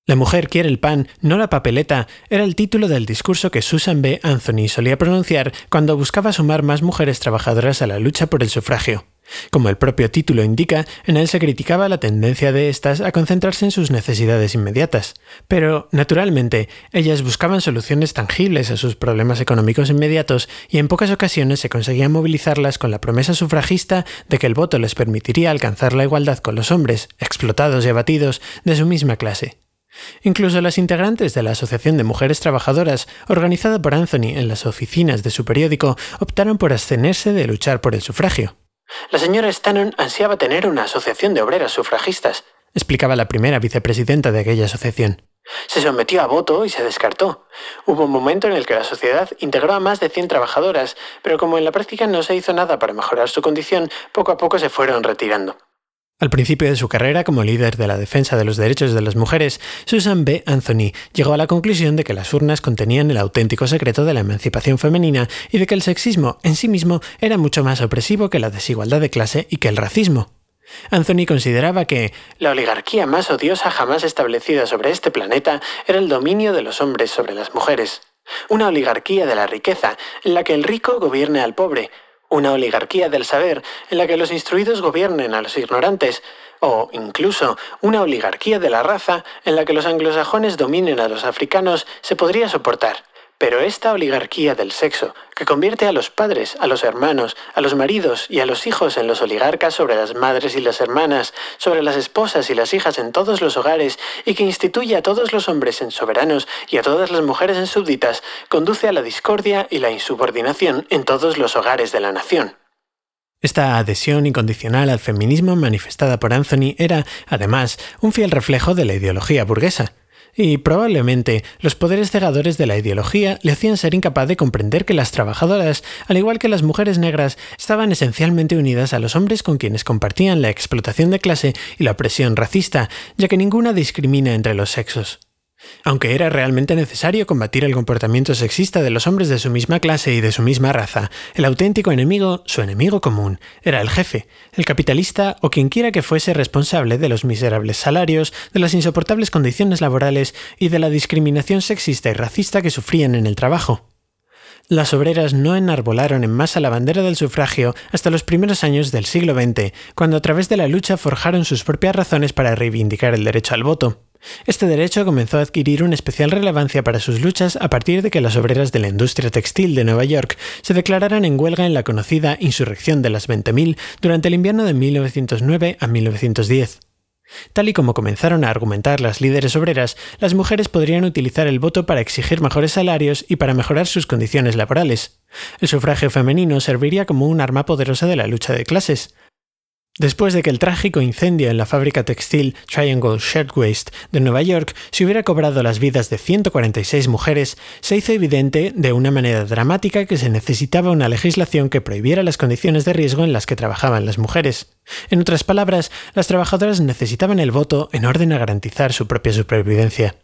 La 0.06 0.14
mujer 0.14 0.48
quiere 0.48 0.69
el 0.69 0.78
pan, 0.78 1.08
no 1.20 1.37
la 1.37 1.50
papeleta, 1.50 2.06
era 2.31 2.44
el 2.44 2.54
título 2.54 2.87
del 2.87 3.06
discurso 3.06 3.50
que 3.50 3.60
Susan 3.60 4.02
B. 4.02 4.20
Anthony 4.22 4.69
solía 4.69 4.98
pronunciar 4.98 5.52
cuando 5.69 5.96
buscaba 5.96 6.32
sumar 6.32 6.62
más 6.62 6.82
mujeres 6.82 7.19
trabajadoras 7.19 7.82
a 7.82 7.88
la 7.88 7.98
lucha 7.98 8.28
por 8.28 8.44
el 8.44 8.48
sufragio. 8.48 9.04
Como 9.50 9.69
el 9.69 9.76
propio 9.76 10.11
título 10.11 10.43
indica, 10.43 10.87
en 11.05 11.17
él 11.17 11.28
se 11.28 11.38
criticaba 11.38 11.88
la 11.88 11.99
tendencia 11.99 12.52
de 12.52 12.69
éstas 12.69 13.00
a 13.00 13.12
concentrarse 13.12 13.64
en 13.64 13.70
sus 13.70 13.90
necesidades 13.90 14.55
inmediatas. 14.55 15.14
Pero, 15.49 15.88
naturalmente, 15.93 16.69
ellas 16.93 17.23
buscaban 17.23 17.61
soluciones 17.61 18.12
tangibles 18.12 18.70
a 18.70 18.76
sus 18.76 18.96
problemas 18.96 19.40
económicos 19.40 19.90
inmediatos 19.90 20.49
y 20.69 20.78
en 20.78 20.88
pocas 20.88 21.11
ocasiones 21.11 21.61
se 21.61 21.69
conseguía 21.69 22.08
movilizarlas 22.08 22.78
con 22.78 22.90
la 22.90 23.00
promesa 23.00 23.35
sufragista 23.35 24.04
de 24.28 24.38
que 24.38 24.47
el 24.47 24.54
voto 24.54 24.78
les 24.78 24.95
permitiría 24.95 25.50
alcanzar 25.50 25.92
la 25.92 26.04
igualdad 26.04 26.38
con 26.38 26.54
los 26.54 26.71
hombres, 26.71 27.09
explotados 27.18 27.85
y 27.85 27.88
abatidos, 27.88 28.40
de 28.64 28.76
su 28.76 28.87
misma 28.87 29.16
clase. 29.16 29.59
Incluso 30.23 30.61
las 30.61 30.78
integrantes 30.78 31.35
de 31.35 31.42
la 31.42 31.52
Asociación 31.52 31.97
de 31.97 32.04
Mujeres 32.04 32.40
Trabajadoras, 32.40 33.09
organizada 33.28 33.80
por 33.80 33.95
Anthony 33.95 34.37
en 34.37 34.49
las 34.49 34.66
oficinas 34.66 35.23
de 35.23 35.30
su 35.30 35.45
periódico, 35.45 35.97
optaron 36.21 36.59
por 36.59 36.73
abstenerse 36.73 37.33
de 37.33 37.47
luchar 37.47 37.80
por 37.80 37.95
el 37.95 38.02
sufragio. 38.02 38.56
La 39.11 39.19
señora 39.19 39.52
Stannon 39.52 39.95
ansiaba 39.99 40.37
tener 40.37 40.66
una 40.66 40.85
asociación 40.85 41.35
de 41.35 41.43
obreras 41.43 41.73
sufragistas, 41.73 42.45
explicaba 42.75 43.16
la 43.16 43.28
primera 43.28 43.59
vicepresidenta 43.59 44.33
de 44.33 44.40
aquella 44.40 44.66
asociación. 44.66 45.23
Se 45.66 45.81
sometió 45.81 46.23
a 46.23 46.26
voto 46.26 46.64
y 46.64 46.69
se 46.69 46.83
descartó. 46.83 47.47
Hubo 47.87 48.05
un 48.05 48.11
momento 48.11 48.49
en 48.49 48.52
el 48.52 48.66
que 48.66 48.75
la 48.75 48.85
sociedad 48.85 49.31
integró 49.38 49.73
a 49.73 49.81
más 49.81 50.00
de 50.00 50.09
100 50.09 50.28
trabajadoras, 50.28 50.97
pero 51.23 51.38
como 51.38 51.57
en 51.57 51.64
la 51.64 51.73
práctica 51.73 52.07
no 52.07 52.23
se 52.23 52.35
hizo 52.35 52.52
nada 52.52 52.78
para 52.78 52.93
mejorar 52.93 53.28
su 53.28 53.43
condición, 53.43 53.90
poco 54.12 54.33
a 54.33 54.37
poco 54.37 54.59
se 54.59 54.69
fueron 54.69 55.02
retirando. 55.05 55.57
Al 56.18 56.30
principio 56.30 56.70
de 56.70 56.76
su 56.76 56.88
carrera 56.88 57.25
como 57.25 57.44
líder 57.44 57.76
de 57.76 57.87
la 57.87 57.99
defensa 57.99 58.38
de 58.38 58.44
los 58.44 58.56
derechos 58.56 58.94
de 58.94 59.02
las 59.02 59.16
mujeres, 59.16 59.61
Susan 59.85 60.25
B. 60.25 60.42
Anthony 60.46 60.92
llegó 61.12 61.35
a 61.35 61.37
la 61.37 61.46
conclusión 61.46 61.94
de 61.94 62.04
que 62.04 62.14
las 62.14 62.32
urnas 62.32 62.62
contenían 62.62 63.11
el 63.11 63.18
auténtico 63.18 63.66
secreto 63.66 64.06
de 64.06 64.14
la 64.14 64.20
emancipación 64.20 64.78
femenina 64.78 65.28
y 65.50 65.58
de 65.58 65.66
que 65.66 65.75
el 65.75 65.82
sexismo 65.82 66.38
en 66.42 66.56
sí 66.56 66.68
mismo 66.68 67.02
era 67.20 67.37
mucho 67.37 67.62
más 67.62 67.82
opresivo 67.82 68.30
que 68.30 68.38
la 68.38 68.49
desigualdad 68.49 69.02
de 69.02 69.11
clase 69.11 69.46
y 69.50 69.58
que 69.58 69.68
el 69.68 69.76
racismo. 69.76 70.32
Anthony 70.90 71.26
consideraba 71.28 71.85
que 71.85 72.14
la 72.38 72.52
oligarquía 72.52 73.04
más 73.04 73.30
odiosa 73.30 73.70
jamás 73.70 74.02
establecida 74.02 74.64
sobre 74.66 74.92
este 74.92 75.11
planeta 75.11 75.61
era 75.87 75.99
el 75.99 76.08
dominio 76.08 76.54
de 76.54 76.62
los 76.62 76.80
hombres 76.80 77.11
sobre 77.11 77.35
las 77.35 77.54
mujeres. 77.54 78.00
Una 78.49 78.68
oligarquía 78.68 79.26
de 79.26 79.35
la 79.35 79.46
riqueza, 79.46 79.99
en 80.25 80.32
la 80.32 80.44
que 80.44 80.54
el 80.54 80.64
rico 80.64 80.99
gobierne 80.99 81.40
al 81.40 81.54
pobre, 81.54 81.90
una 82.28 82.52
oligarquía 82.52 83.09
del 83.09 83.25
saber 83.25 83.62
en 83.90 83.99
la 83.99 84.06
que 84.06 84.16
los 84.16 84.33
instruidos 84.33 84.80
gobiernen 84.83 85.35
a 85.35 85.42
los 85.42 85.56
ignorantes, 85.56 86.23
o 86.61 86.88
incluso 86.92 87.59
una 87.80 88.02
oligarquía 88.02 88.59
de 88.59 88.71
la 88.71 88.83
raza 88.83 89.25
en 89.45 89.56
la 89.56 89.64
que 89.64 89.73
los 89.73 89.87
anglosajones 89.87 90.56
dominen 90.56 91.00
a 91.00 91.09
los 91.09 91.25
africanos, 91.25 91.87
se 92.00 92.16
podría 92.16 92.49
soportar, 92.49 93.04
Pero 93.38 93.61
esta 93.61 93.93
oligarquía 93.93 94.55
del 94.55 94.73
sexo, 94.73 95.14
que 95.35 95.45
convierte 95.45 95.87
a 95.87 95.93
los 95.93 96.09
padres, 96.09 96.57
a 96.59 96.66
los 96.66 96.85
hermanos, 96.85 97.37
a 97.55 97.61
los 97.61 97.75
maridos 97.75 98.26
y 98.31 98.40
a 98.40 98.47
los 98.47 98.66
hijos 98.66 98.97
en 98.97 99.07
los 99.07 99.21
oligarcas 99.21 99.75
sobre 99.75 99.95
las 99.95 100.14
madres 100.14 100.57
y 100.57 100.62
las 100.62 100.81
hermanas, 100.81 101.35
sobre 101.59 101.83
las 101.83 101.97
esposas 101.97 102.49
y 102.49 102.55
las 102.55 102.73
hijas 102.73 102.99
en 102.99 103.12
todos 103.12 103.43
los 103.43 103.59
hogares, 103.59 103.99
y 104.25 104.35
que 104.35 104.45
instituye 104.45 104.97
a 104.97 105.02
todos 105.02 105.35
los 105.35 105.50
hombres 105.50 105.83
en 105.83 105.90
soberanos 105.90 106.49
y 106.71 106.78
a 106.78 106.83
todas 106.83 107.11
las 107.11 107.21
mujeres 107.21 107.59
en 107.59 107.66
súbditas, 107.66 108.23
conduce 108.49 108.88
a 108.88 108.93
la 108.93 109.02
discordia 109.02 109.66
y 109.71 109.81
la 109.81 109.90
insubordinación 109.90 110.87
en 110.88 111.05
todos 111.05 111.37
los 111.37 111.57
hogares 111.57 111.93
de 111.93 112.00
la 112.00 112.12
nación. 112.12 112.57
Esta 113.43 113.76
adhesión 113.76 114.25
incondicional 114.25 114.88
al 114.88 114.99
feminismo 114.99 115.57
manifestada 115.57 116.19
por 116.19 116.33
Anthony 116.33 116.75
era, 116.78 117.05
además, 117.26 117.78
un 118.00 118.14
fiel 118.14 118.31
reflejo 118.31 118.75
de 118.75 118.87
la 118.87 118.95
ideología 118.95 119.45
burguesa 119.45 119.93
y 120.37 120.59
probablemente 120.59 121.43
los 121.61 121.75
poderes 121.75 122.11
cegadores 122.11 122.59
de 122.59 122.66
la 122.66 122.76
ideología 122.76 123.38
le 123.43 123.52
hacían 123.52 123.76
ser 123.76 123.95
incapaz 123.95 124.28
de 124.28 124.37
comprender 124.37 124.85
que 124.85 124.95
las 124.95 125.11
trabajadoras, 125.11 125.83
al 126.07 126.19
igual 126.19 126.38
que 126.38 126.49
las 126.49 126.62
mujeres 126.62 126.99
negras, 126.99 127.38
estaban 127.59 127.90
esencialmente 127.90 128.57
unidas 128.57 128.93
a 128.93 128.99
los 128.99 129.16
hombres 129.16 129.43
con 129.43 129.57
quienes 129.57 129.85
compartían 129.85 130.43
la 130.43 130.50
explotación 130.50 131.11
de 131.11 131.19
clase 131.19 131.55
y 131.78 131.85
la 131.85 131.93
opresión 131.93 132.37
racista, 132.37 132.88
ya 133.16 133.28
que 133.28 133.37
ninguna 133.37 133.73
discrimina 133.73 134.35
entre 134.35 134.55
los 134.55 134.71
sexos. 134.71 135.25
Aunque 135.84 136.14
era 136.14 136.28
realmente 136.28 136.75
necesario 136.75 137.26
combatir 137.26 137.64
el 137.64 137.72
comportamiento 137.72 138.34
sexista 138.34 138.82
de 138.82 138.90
los 138.90 139.06
hombres 139.06 139.28
de 139.28 139.38
su 139.38 139.50
misma 139.50 139.80
clase 139.80 140.12
y 140.14 140.20
de 140.20 140.32
su 140.32 140.42
misma 140.42 140.72
raza, 140.72 141.10
el 141.34 141.44
auténtico 141.44 141.92
enemigo, 141.92 142.42
su 142.46 142.60
enemigo 142.60 143.00
común, 143.00 143.40
era 143.62 143.80
el 143.80 143.88
jefe, 143.88 144.26
el 144.52 144.64
capitalista 144.64 145.36
o 145.40 145.50
quien 145.50 145.68
quiera 145.68 145.92
que 145.92 146.02
fuese 146.02 146.34
responsable 146.34 146.98
de 146.98 147.08
los 147.08 147.25
miserables 147.25 147.78
salarios, 147.78 148.32
de 148.52 148.60
las 148.60 148.75
insoportables 148.75 149.30
condiciones 149.30 149.80
laborales 149.80 150.34
y 150.58 150.68
de 150.68 150.78
la 150.78 150.90
discriminación 150.90 151.62
sexista 151.62 152.10
y 152.10 152.14
racista 152.14 152.60
que 152.60 152.70
sufrían 152.70 153.14
en 153.14 153.26
el 153.26 153.36
trabajo. 153.36 153.88
Las 154.68 154.92
obreras 154.94 155.32
no 155.32 155.54
enarbolaron 155.54 156.25
en 156.25 156.32
masa 156.32 156.58
la 156.58 156.70
bandera 156.70 157.02
del 157.02 157.14
sufragio 157.14 157.75
hasta 157.92 158.10
los 158.10 158.25
primeros 158.25 158.64
años 158.64 158.90
del 158.90 159.04
siglo 159.04 159.32
XX, 159.32 159.72
cuando 159.94 160.16
a 160.16 160.22
través 160.22 160.48
de 160.48 160.56
la 160.56 160.66
lucha 160.66 160.96
forjaron 160.96 161.44
sus 161.44 161.62
propias 161.62 161.94
razones 161.94 162.32
para 162.32 162.56
reivindicar 162.56 163.14
el 163.14 163.22
derecho 163.22 163.54
al 163.54 163.62
voto. 163.62 164.02
Este 164.46 164.66
derecho 164.66 165.04
comenzó 165.04 165.38
a 165.38 165.42
adquirir 165.42 165.82
una 165.82 165.94
especial 165.94 166.30
relevancia 166.30 166.82
para 166.82 167.00
sus 167.00 167.20
luchas 167.20 167.56
a 167.61 167.70
partir 167.70 168.02
de 168.02 168.11
que 168.11 168.20
las 168.20 168.37
obreras 168.37 168.73
de 168.73 168.78
la 168.78 168.88
industria 168.88 169.30
textil 169.30 169.75
de 169.75 169.85
Nueva 169.85 170.04
York 170.04 170.37
se 170.62 170.75
declararan 170.75 171.25
en 171.25 171.38
huelga 171.38 171.66
en 171.66 171.75
la 171.75 171.82
conocida 171.82 172.37
Insurrección 172.40 173.02
de 173.02 173.11
las 173.11 173.28
20.000 173.28 173.76
durante 174.00 174.28
el 174.28 174.35
invierno 174.35 174.64
de 174.64 174.75
1909 174.75 175.76
a 175.80 175.87
1910. 175.87 176.80
Tal 177.52 177.68
y 177.68 177.73
como 177.73 177.94
comenzaron 177.94 178.44
a 178.44 178.50
argumentar 178.50 179.00
las 179.00 179.20
líderes 179.20 179.56
obreras, 179.56 179.96
las 180.18 180.35
mujeres 180.35 180.68
podrían 180.68 181.04
utilizar 181.04 181.46
el 181.46 181.58
voto 181.58 181.87
para 181.87 182.00
exigir 182.00 182.40
mejores 182.40 182.73
salarios 182.73 183.25
y 183.28 183.37
para 183.37 183.54
mejorar 183.54 183.87
sus 183.87 184.06
condiciones 184.06 184.54
laborales. 184.54 185.20
El 185.61 185.68
sufragio 185.68 186.11
femenino 186.11 186.61
serviría 186.61 187.04
como 187.04 187.26
un 187.26 187.40
arma 187.40 187.66
poderosa 187.66 188.06
de 188.06 188.16
la 188.16 188.26
lucha 188.26 188.52
de 188.52 188.64
clases. 188.64 189.14
Después 189.98 190.34
de 190.34 190.42
que 190.42 190.50
el 190.50 190.58
trágico 190.58 191.00
incendio 191.00 191.48
en 191.48 191.56
la 191.56 191.64
fábrica 191.64 192.04
textil 192.04 192.54
Triangle 192.70 193.16
Shirtwaist 193.18 193.90
de 194.12 194.20
Nueva 194.20 194.42
York 194.42 194.74
se 194.90 195.04
hubiera 195.04 195.22
cobrado 195.22 195.62
las 195.62 195.78
vidas 195.78 196.10
de 196.10 196.18
146 196.18 197.08
mujeres, 197.08 197.56
se 197.80 197.96
hizo 197.96 198.12
evidente 198.12 198.74
de 198.76 198.92
una 198.92 199.10
manera 199.10 199.46
dramática 199.46 200.04
que 200.04 200.18
se 200.18 200.28
necesitaba 200.28 200.90
una 200.90 201.08
legislación 201.08 201.70
que 201.70 201.80
prohibiera 201.80 202.22
las 202.22 202.36
condiciones 202.36 202.84
de 202.84 202.92
riesgo 202.92 203.24
en 203.24 203.32
las 203.32 203.46
que 203.46 203.56
trabajaban 203.56 204.04
las 204.04 204.18
mujeres. 204.18 204.76
En 205.08 205.20
otras 205.20 205.44
palabras, 205.44 205.90
las 206.12 206.26
trabajadoras 206.26 206.82
necesitaban 206.82 207.38
el 207.38 207.50
voto 207.50 207.88
en 207.92 208.04
orden 208.04 208.34
a 208.34 208.38
garantizar 208.38 208.92
su 208.92 209.06
propia 209.06 209.32
supervivencia. 209.32 210.16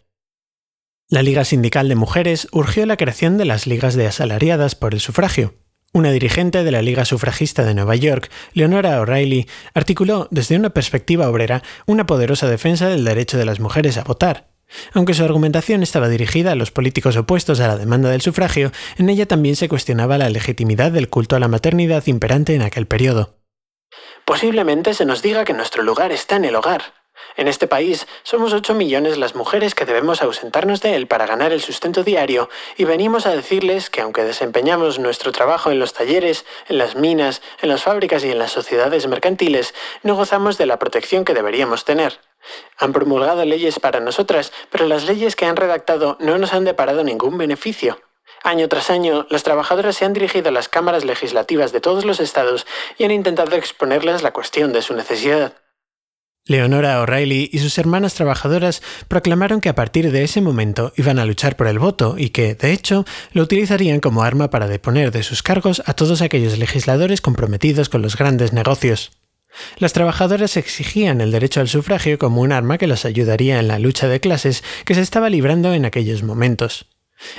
La 1.09 1.23
Liga 1.23 1.45
Sindical 1.45 1.89
de 1.89 1.95
Mujeres 1.95 2.47
urgió 2.51 2.85
la 2.85 2.97
creación 2.97 3.39
de 3.39 3.45
las 3.45 3.65
ligas 3.65 3.95
de 3.95 4.05
asalariadas 4.05 4.75
por 4.75 4.93
el 4.93 4.99
sufragio. 4.99 5.55
Una 5.95 6.11
dirigente 6.11 6.63
de 6.63 6.71
la 6.71 6.81
Liga 6.81 7.05
Sufragista 7.05 7.63
de 7.63 7.75
Nueva 7.75 7.95
York, 7.95 8.31
Leonora 8.53 8.99
O'Reilly, 8.99 9.47
articuló 9.75 10.27
desde 10.31 10.55
una 10.57 10.71
perspectiva 10.71 11.29
obrera 11.29 11.61
una 11.85 12.07
poderosa 12.07 12.49
defensa 12.49 12.87
del 12.87 13.05
derecho 13.05 13.37
de 13.37 13.45
las 13.45 13.59
mujeres 13.59 13.97
a 13.97 14.03
votar. 14.03 14.47
Aunque 14.93 15.13
su 15.13 15.23
argumentación 15.23 15.83
estaba 15.83 16.09
dirigida 16.09 16.53
a 16.53 16.55
los 16.55 16.71
políticos 16.71 17.15
opuestos 17.15 17.59
a 17.59 17.67
la 17.67 17.77
demanda 17.77 18.09
del 18.09 18.21
sufragio, 18.21 18.71
en 18.97 19.07
ella 19.07 19.27
también 19.27 19.55
se 19.55 19.69
cuestionaba 19.69 20.17
la 20.17 20.31
legitimidad 20.31 20.91
del 20.91 21.09
culto 21.09 21.35
a 21.35 21.39
la 21.39 21.47
maternidad 21.47 22.03
imperante 22.07 22.55
en 22.55 22.63
aquel 22.63 22.87
periodo. 22.87 23.35
Posiblemente 24.25 24.95
se 24.95 25.05
nos 25.05 25.21
diga 25.21 25.45
que 25.45 25.53
nuestro 25.53 25.83
lugar 25.83 26.11
está 26.11 26.37
en 26.37 26.45
el 26.45 26.55
hogar, 26.55 26.81
en 27.35 27.47
este 27.47 27.67
país 27.67 28.07
somos 28.23 28.53
8 28.53 28.73
millones 28.73 29.17
las 29.17 29.35
mujeres 29.35 29.75
que 29.75 29.85
debemos 29.85 30.21
ausentarnos 30.21 30.81
de 30.81 30.95
él 30.95 31.07
para 31.07 31.25
ganar 31.25 31.51
el 31.51 31.61
sustento 31.61 32.03
diario 32.03 32.49
y 32.77 32.85
venimos 32.85 33.25
a 33.25 33.35
decirles 33.35 33.89
que 33.89 34.01
aunque 34.01 34.23
desempeñamos 34.23 34.99
nuestro 34.99 35.31
trabajo 35.31 35.71
en 35.71 35.79
los 35.79 35.93
talleres, 35.93 36.45
en 36.67 36.77
las 36.77 36.95
minas, 36.95 37.41
en 37.61 37.69
las 37.69 37.83
fábricas 37.83 38.23
y 38.23 38.31
en 38.31 38.39
las 38.39 38.51
sociedades 38.51 39.07
mercantiles, 39.07 39.73
no 40.03 40.15
gozamos 40.15 40.57
de 40.57 40.65
la 40.65 40.79
protección 40.79 41.25
que 41.25 41.33
deberíamos 41.33 41.85
tener. 41.85 42.19
Han 42.77 42.93
promulgado 42.93 43.45
leyes 43.45 43.79
para 43.79 43.99
nosotras, 43.99 44.51
pero 44.69 44.87
las 44.87 45.05
leyes 45.05 45.35
que 45.35 45.45
han 45.45 45.55
redactado 45.55 46.17
no 46.19 46.37
nos 46.37 46.53
han 46.53 46.65
deparado 46.65 47.03
ningún 47.03 47.37
beneficio. 47.37 47.99
Año 48.43 48.67
tras 48.67 48.89
año, 48.89 49.25
las 49.29 49.43
trabajadoras 49.43 49.95
se 49.95 50.03
han 50.03 50.11
dirigido 50.11 50.49
a 50.49 50.51
las 50.51 50.67
cámaras 50.67 51.05
legislativas 51.05 51.71
de 51.71 51.79
todos 51.79 52.03
los 52.03 52.19
estados 52.19 52.67
y 52.97 53.05
han 53.05 53.11
intentado 53.11 53.55
exponerles 53.55 54.21
la 54.21 54.33
cuestión 54.33 54.73
de 54.73 54.81
su 54.81 54.93
necesidad. 54.93 55.62
Leonora 56.45 56.99
O'Reilly 56.99 57.49
y 57.53 57.59
sus 57.59 57.77
hermanas 57.77 58.15
trabajadoras 58.15 58.81
proclamaron 59.07 59.61
que 59.61 59.69
a 59.69 59.75
partir 59.75 60.11
de 60.11 60.25
ese 60.25 60.41
momento 60.41 60.91
iban 60.97 61.17
a 61.17 61.25
luchar 61.25 61.55
por 61.55 61.67
el 61.67 61.79
voto 61.79 62.15
y 62.17 62.31
que, 62.31 62.53
de 62.53 62.73
hecho, 62.73 63.05
lo 63.31 63.43
utilizarían 63.43 64.01
como 64.01 64.23
arma 64.23 64.49
para 64.49 64.67
deponer 64.67 65.11
de 65.11 65.23
sus 65.23 65.41
cargos 65.41 65.81
a 65.85 65.93
todos 65.93 66.21
aquellos 66.21 66.57
legisladores 66.57 67.21
comprometidos 67.21 67.87
con 67.87 68.01
los 68.01 68.17
grandes 68.17 68.51
negocios. 68.51 69.13
Las 69.77 69.93
trabajadoras 69.93 70.57
exigían 70.57 71.21
el 71.21 71.31
derecho 71.31 71.61
al 71.61 71.69
sufragio 71.69 72.19
como 72.19 72.41
un 72.41 72.51
arma 72.51 72.77
que 72.77 72.87
las 72.87 73.05
ayudaría 73.05 73.61
en 73.61 73.69
la 73.69 73.79
lucha 73.79 74.09
de 74.09 74.19
clases 74.19 74.65
que 74.83 74.95
se 74.95 75.01
estaba 75.01 75.29
librando 75.29 75.73
en 75.73 75.85
aquellos 75.85 76.23
momentos. 76.23 76.87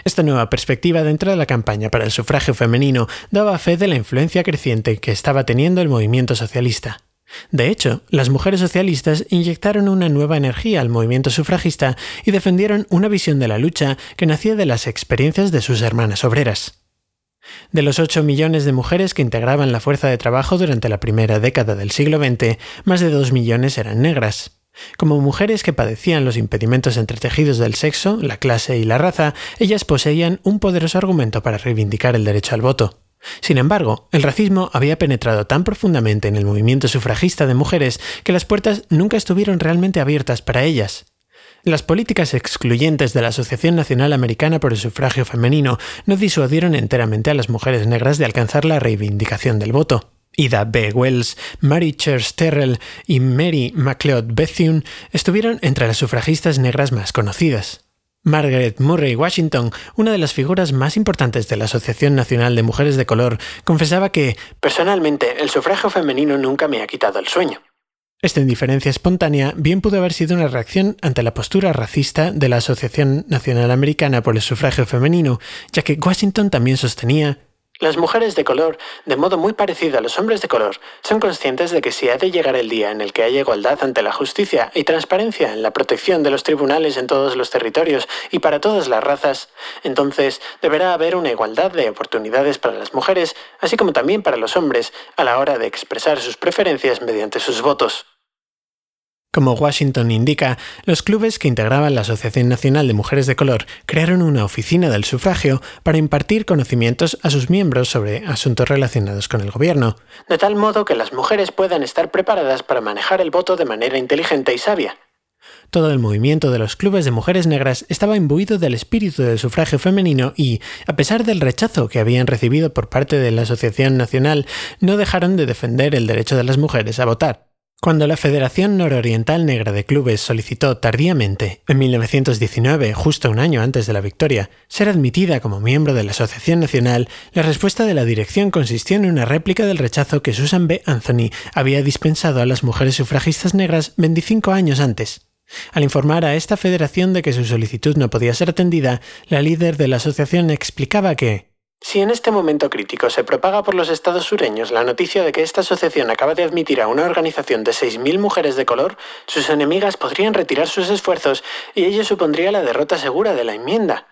Esta 0.05 0.23
nueva 0.23 0.49
perspectiva 0.49 1.03
dentro 1.03 1.31
de 1.31 1.37
la 1.37 1.45
campaña 1.45 1.91
para 1.91 2.05
el 2.05 2.11
sufragio 2.11 2.55
femenino 2.55 3.07
daba 3.31 3.59
fe 3.59 3.77
de 3.77 3.89
la 3.89 3.97
influencia 3.97 4.43
creciente 4.45 4.97
que 4.97 5.13
estaba 5.13 5.45
teniendo 5.45 5.83
el 5.83 5.91
movimiento 5.91 6.35
socialista. 6.35 7.04
De 7.51 7.69
hecho, 7.69 8.03
las 8.09 8.31
mujeres 8.31 8.61
socialistas 8.61 9.27
inyectaron 9.31 9.89
una 9.89 10.09
nueva 10.09 10.37
energía 10.37 10.81
al 10.81 10.89
movimiento 10.89 11.31
sufragista 11.31 11.97
y 12.25 12.31
defendieron 12.31 12.87
una 12.91 13.09
visión 13.09 13.39
de 13.39 13.49
la 13.49 13.59
lucha 13.59 13.97
que 14.17 14.27
nacía 14.27 14.55
de 14.55 14.67
las 14.67 14.87
experiencias 14.87 15.53
de 15.53 15.61
sus 15.63 15.83
hermanas 15.83 16.25
obreras. 16.25 16.85
De 17.73 17.83
los 17.83 17.99
8 17.99 18.23
millones 18.23 18.65
de 18.65 18.73
mujeres 18.73 19.15
que 19.15 19.23
integraban 19.23 19.73
la 19.73 19.81
fuerza 19.81 20.09
de 20.09 20.19
trabajo 20.19 20.57
durante 20.59 20.89
la 20.89 21.01
primera 21.01 21.41
década 21.41 21.75
del 21.75 21.91
siglo 21.91 22.19
XX, 22.19 22.59
más 22.85 23.01
de 23.01 23.11
2 23.11 23.33
millones 23.33 23.77
eran 23.79 24.01
negras. 24.01 24.61
Como 24.97 25.21
mujeres 25.21 25.63
que 25.63 25.73
padecían 25.73 26.25
los 26.25 26.37
impedimentos 26.37 26.97
entretejidos 26.97 27.59
del 27.59 27.75
sexo, 27.75 28.19
la 28.21 28.39
clase 28.39 28.79
y 28.79 28.85
la 28.85 28.99
raza, 28.99 29.35
ellas 29.59 29.85
poseían 29.85 30.41
un 30.43 30.59
poderoso 30.59 30.99
argumento 30.99 31.43
para 31.43 31.59
reivindicar 31.59 32.17
el 32.17 32.25
derecho 32.25 32.55
al 32.55 32.63
voto. 32.63 33.04
Sin 33.41 33.59
embargo, 33.59 34.09
el 34.13 34.23
racismo 34.23 34.71
había 34.73 34.99
penetrado 34.99 35.47
tan 35.47 35.65
profundamente 35.65 36.29
en 36.29 36.37
el 36.37 36.45
movimiento 36.45 36.89
sufragista 36.89 37.47
de 37.47 37.55
mujeres 37.55 38.01
que 38.23 38.33
las 38.33 38.45
puertas 38.45 38.85
nunca 38.91 39.17
estuvieron 39.17 39.61
realmente 39.61 40.01
abiertas 40.01 40.43
para 40.43 40.65
ellas. 40.65 41.07
Las 41.65 41.83
políticas 41.83 42.35
excluyentes 42.35 43.15
de 43.15 43.23
la 43.23 43.29
Asociación 43.29 43.75
Nacional 43.75 44.13
Americana 44.13 44.61
por 44.61 44.73
el 44.73 44.79
Sufragio 44.79 45.25
Femenino 45.25 45.79
no 46.05 46.17
disuadieron 46.17 46.75
enteramente 46.75 47.31
a 47.31 47.35
las 47.35 47.49
mujeres 47.49 47.87
negras 47.87 48.19
de 48.19 48.27
alcanzar 48.27 48.67
la 48.67 48.81
reivindicación 48.81 49.59
del 49.59 49.73
voto. 49.73 50.11
Ida 50.37 50.65
B. 50.65 50.93
Wells, 50.93 51.39
Mary 51.61 51.93
Church 51.93 52.35
Terrell 52.35 52.79
y 53.07 53.21
Mary 53.21 53.73
MacLeod 53.75 54.35
Bethune 54.35 54.83
estuvieron 55.13 55.59
entre 55.63 55.87
las 55.87 55.97
sufragistas 55.97 56.59
negras 56.59 56.93
más 56.93 57.13
conocidas. 57.13 57.85
Margaret 58.25 58.81
Murray 58.81 59.15
Washington, 59.15 59.71
una 59.95 60.11
de 60.11 60.19
las 60.19 60.33
figuras 60.33 60.73
más 60.73 60.97
importantes 60.97 61.47
de 61.49 61.57
la 61.57 61.67
Asociación 61.67 62.15
Nacional 62.17 62.57
de 62.57 62.63
Mujeres 62.63 62.97
de 62.97 63.07
Color, 63.07 63.39
confesaba 63.65 64.11
que, 64.11 64.37
personalmente, 64.61 65.41
el 65.43 65.51
sufragio 65.51 65.91
femenino 65.91 66.37
nunca 66.39 66.67
me 66.67 66.83
ha 66.83 66.87
quitado 66.87 67.19
el 67.19 67.29
sueño. 67.29 67.61
Esta 68.23 68.41
indiferencia 68.41 68.89
espontánea 68.89 69.53
bien 69.55 69.83
pudo 69.83 69.99
haber 69.99 70.15
sido 70.15 70.35
una 70.35 70.49
reacción 70.49 70.97
ante 71.03 71.23
la 71.23 71.35
postura 71.35 71.75
racista 71.75 72.33
de 72.33 72.49
la 72.49 72.57
Asociación 72.57 73.27
Nacional 73.29 73.71
Americana 73.71 74.23
por 74.23 74.35
el 74.35 74.41
Sufragio 74.41 74.87
Femenino, 74.87 75.41
ya 75.73 75.83
que 75.83 75.99
Washington 76.03 76.49
también 76.49 76.79
sostenía 76.79 77.39
las 77.81 77.97
mujeres 77.97 78.37
de 78.37 78.45
color, 78.45 78.79
de 79.05 79.17
modo 79.17 79.37
muy 79.37 79.53
parecido 79.53 79.99
a 79.99 80.01
los 80.01 80.19
hombres 80.19 80.41
de 80.41 80.49
color, 80.49 80.77
son 81.03 81.19
conscientes 81.19 81.73
de 81.73 81.81
que 81.81 81.91
si 81.91 82.09
ha 82.09 82.17
de 82.17 82.31
llegar 82.31 82.55
el 82.55 82.69
día 82.69 82.93
en 82.93 83.01
el 83.01 83.13
que 83.13 83.25
haya 83.25 83.41
igualdad 83.41 83.83
ante 83.83 84.03
la 84.03 84.13
justicia 84.13 84.71
y 84.75 84.85
transparencia 84.85 85.53
en 85.53 85.61
la 85.61 85.73
protección 85.73 86.23
de 86.23 86.31
los 86.31 86.45
tribunales 86.45 86.97
en 86.97 87.09
todos 87.09 87.37
los 87.37 87.51
territorios 87.51 88.09
y 88.31 88.39
para 88.39 88.61
todas 88.61 88.87
las 88.87 89.03
razas, 89.03 89.49
entonces 89.83 90.41
deberá 90.63 90.95
haber 90.95 91.17
una 91.17 91.31
igualdad 91.31 91.73
de 91.73 91.91
oportunidades 91.91 92.59
para 92.59 92.79
las 92.79 92.95
mujeres, 92.95 93.35
así 93.61 93.77
como 93.77 93.93
también 93.93 94.23
para 94.23 94.37
los 94.37 94.57
hombres, 94.57 94.93
a 95.17 95.25
la 95.25 95.39
hora 95.39 95.59
de 95.59 95.67
expresar 95.67 96.21
sus 96.21 96.37
preferencias 96.37 97.03
mediante 97.03 97.41
sus 97.41 97.61
votos. 97.61 98.07
Como 99.35 99.55
Washington 99.55 100.13
indica, 100.13 100.59
los 100.85 101.03
clubes 101.03 101.41
que 101.41 101.49
integraban 101.49 101.97
la 101.97 102.03
Asociación 102.03 102.49
Nacional 102.49 102.87
de 102.87 102.95
Mujeres 102.95 103.27
de 103.27 103.35
Color 103.35 103.67
crearon 103.85 104.23
una 104.23 104.45
oficina 104.45 104.89
del 104.91 105.03
sufragio 105.03 105.61
para 105.83 105.99
impartir 105.99 106.47
conocimientos 106.47 107.19
a 107.21 107.31
sus 107.31 107.51
miembros 107.51 107.89
sobre 107.89 108.25
asuntos 108.27 108.69
relacionados 108.69 109.27
con 109.27 109.41
el 109.41 109.51
gobierno, 109.51 109.97
de 110.29 110.39
tal 110.39 110.55
modo 110.55 110.85
que 110.85 110.95
las 110.95 111.13
mujeres 111.13 111.51
puedan 111.51 111.83
estar 111.83 112.13
preparadas 112.13 112.63
para 112.63 112.81
manejar 112.81 113.21
el 113.21 113.33
voto 113.33 113.57
de 113.57 113.65
manera 113.65 113.99
inteligente 113.99 114.55
y 114.55 114.59
sabia. 114.59 114.97
Todo 115.71 115.91
el 115.91 115.99
movimiento 115.99 116.53
de 116.53 116.61
los 116.61 116.77
clubes 116.77 117.05
de 117.05 117.11
mujeres 117.11 117.49
negras 117.49 117.87
estaba 117.89 118.17
imbuido 118.17 118.59
del 118.59 118.75
espíritu 118.75 119.25
del 119.25 119.41
sufragio 119.41 119.81
femenino 119.81 120.33
y, 120.37 120.61
a 120.87 120.95
pesar 120.95 121.25
del 121.25 121.41
rechazo 121.41 121.89
que 121.89 121.99
habían 121.99 122.29
recibido 122.29 122.73
por 122.73 122.89
parte 122.89 123.19
de 123.19 123.33
la 123.33 123.43
Asociación 123.43 123.97
Nacional, 123.97 124.47
no 124.79 124.97
dejaron 124.97 125.37
de 125.37 125.47
defender 125.47 125.97
el 125.97 126.07
derecho 126.07 126.37
de 126.37 126.45
las 126.45 126.57
mujeres 126.57 127.01
a 127.01 127.05
votar. 127.05 127.54
Cuando 127.85 128.07
la 128.07 128.17
Federación 128.17 128.79
Nororiental 128.79 129.45
Negra 129.45 129.71
de 129.71 129.85
Clubes 129.85 130.23
solicitó 130.23 130.79
tardíamente, 130.79 131.61
en 131.69 131.79
1919, 131.79 132.95
justo 132.95 133.31
un 133.31 133.39
año 133.39 133.61
antes 133.61 133.87
de 133.87 133.93
la 133.93 134.01
victoria, 134.01 134.49
ser 134.69 134.89
admitida 134.89 135.41
como 135.41 135.61
miembro 135.61 135.93
de 135.93 136.03
la 136.03 136.13
Asociación 136.13 136.61
Nacional, 136.61 137.11
la 137.33 137.43
respuesta 137.43 137.85
de 137.85 137.93
la 137.93 138.07
dirección 138.07 138.51
consistió 138.51 138.97
en 138.97 139.05
una 139.05 139.27
réplica 139.27 139.67
del 139.67 139.77
rechazo 139.77 140.23
que 140.23 140.33
Susan 140.33 140.67
B. 140.67 140.83
Anthony 140.87 141.31
había 141.53 141.83
dispensado 141.83 142.41
a 142.41 142.47
las 142.47 142.63
mujeres 142.63 142.95
sufragistas 142.95 143.53
negras 143.53 143.93
25 143.99 144.53
años 144.53 144.81
antes. 144.81 145.27
Al 145.73 145.83
informar 145.83 146.25
a 146.25 146.37
esta 146.37 146.57
federación 146.57 147.13
de 147.13 147.21
que 147.21 147.35
su 147.35 147.45
solicitud 147.45 147.97
no 147.97 148.09
podía 148.09 148.33
ser 148.33 148.51
atendida, 148.51 149.03
la 149.29 149.43
líder 149.43 149.77
de 149.77 149.89
la 149.89 149.97
asociación 149.97 150.49
explicaba 150.49 151.17
que 151.17 151.54
si 151.81 152.01
en 152.01 152.11
este 152.11 152.31
momento 152.31 152.71
crítico 152.71 153.11
se 153.11 153.25
propaga 153.25 153.63
por 153.63 153.75
los 153.75 153.89
estados 153.89 154.25
sureños 154.25 154.71
la 154.71 154.85
noticia 154.85 155.23
de 155.23 155.33
que 155.33 155.43
esta 155.43 155.61
asociación 155.61 156.11
acaba 156.11 156.35
de 156.35 156.43
admitir 156.43 156.81
a 156.81 156.89
una 156.89 157.05
organización 157.05 157.63
de 157.63 157.73
6.000 157.73 158.19
mujeres 158.19 158.57
de 158.57 158.65
color, 158.65 158.97
sus 159.27 159.51
enemigas 159.51 159.97
podrían 159.97 160.35
retirar 160.35 160.67
sus 160.67 160.91
esfuerzos 160.91 161.45
y 161.75 161.85
ello 161.85 162.05
supondría 162.05 162.53
la 162.53 162.63
derrota 162.63 162.99
segura 162.99 163.35
de 163.35 163.45
la 163.45 163.55
enmienda. 163.55 164.07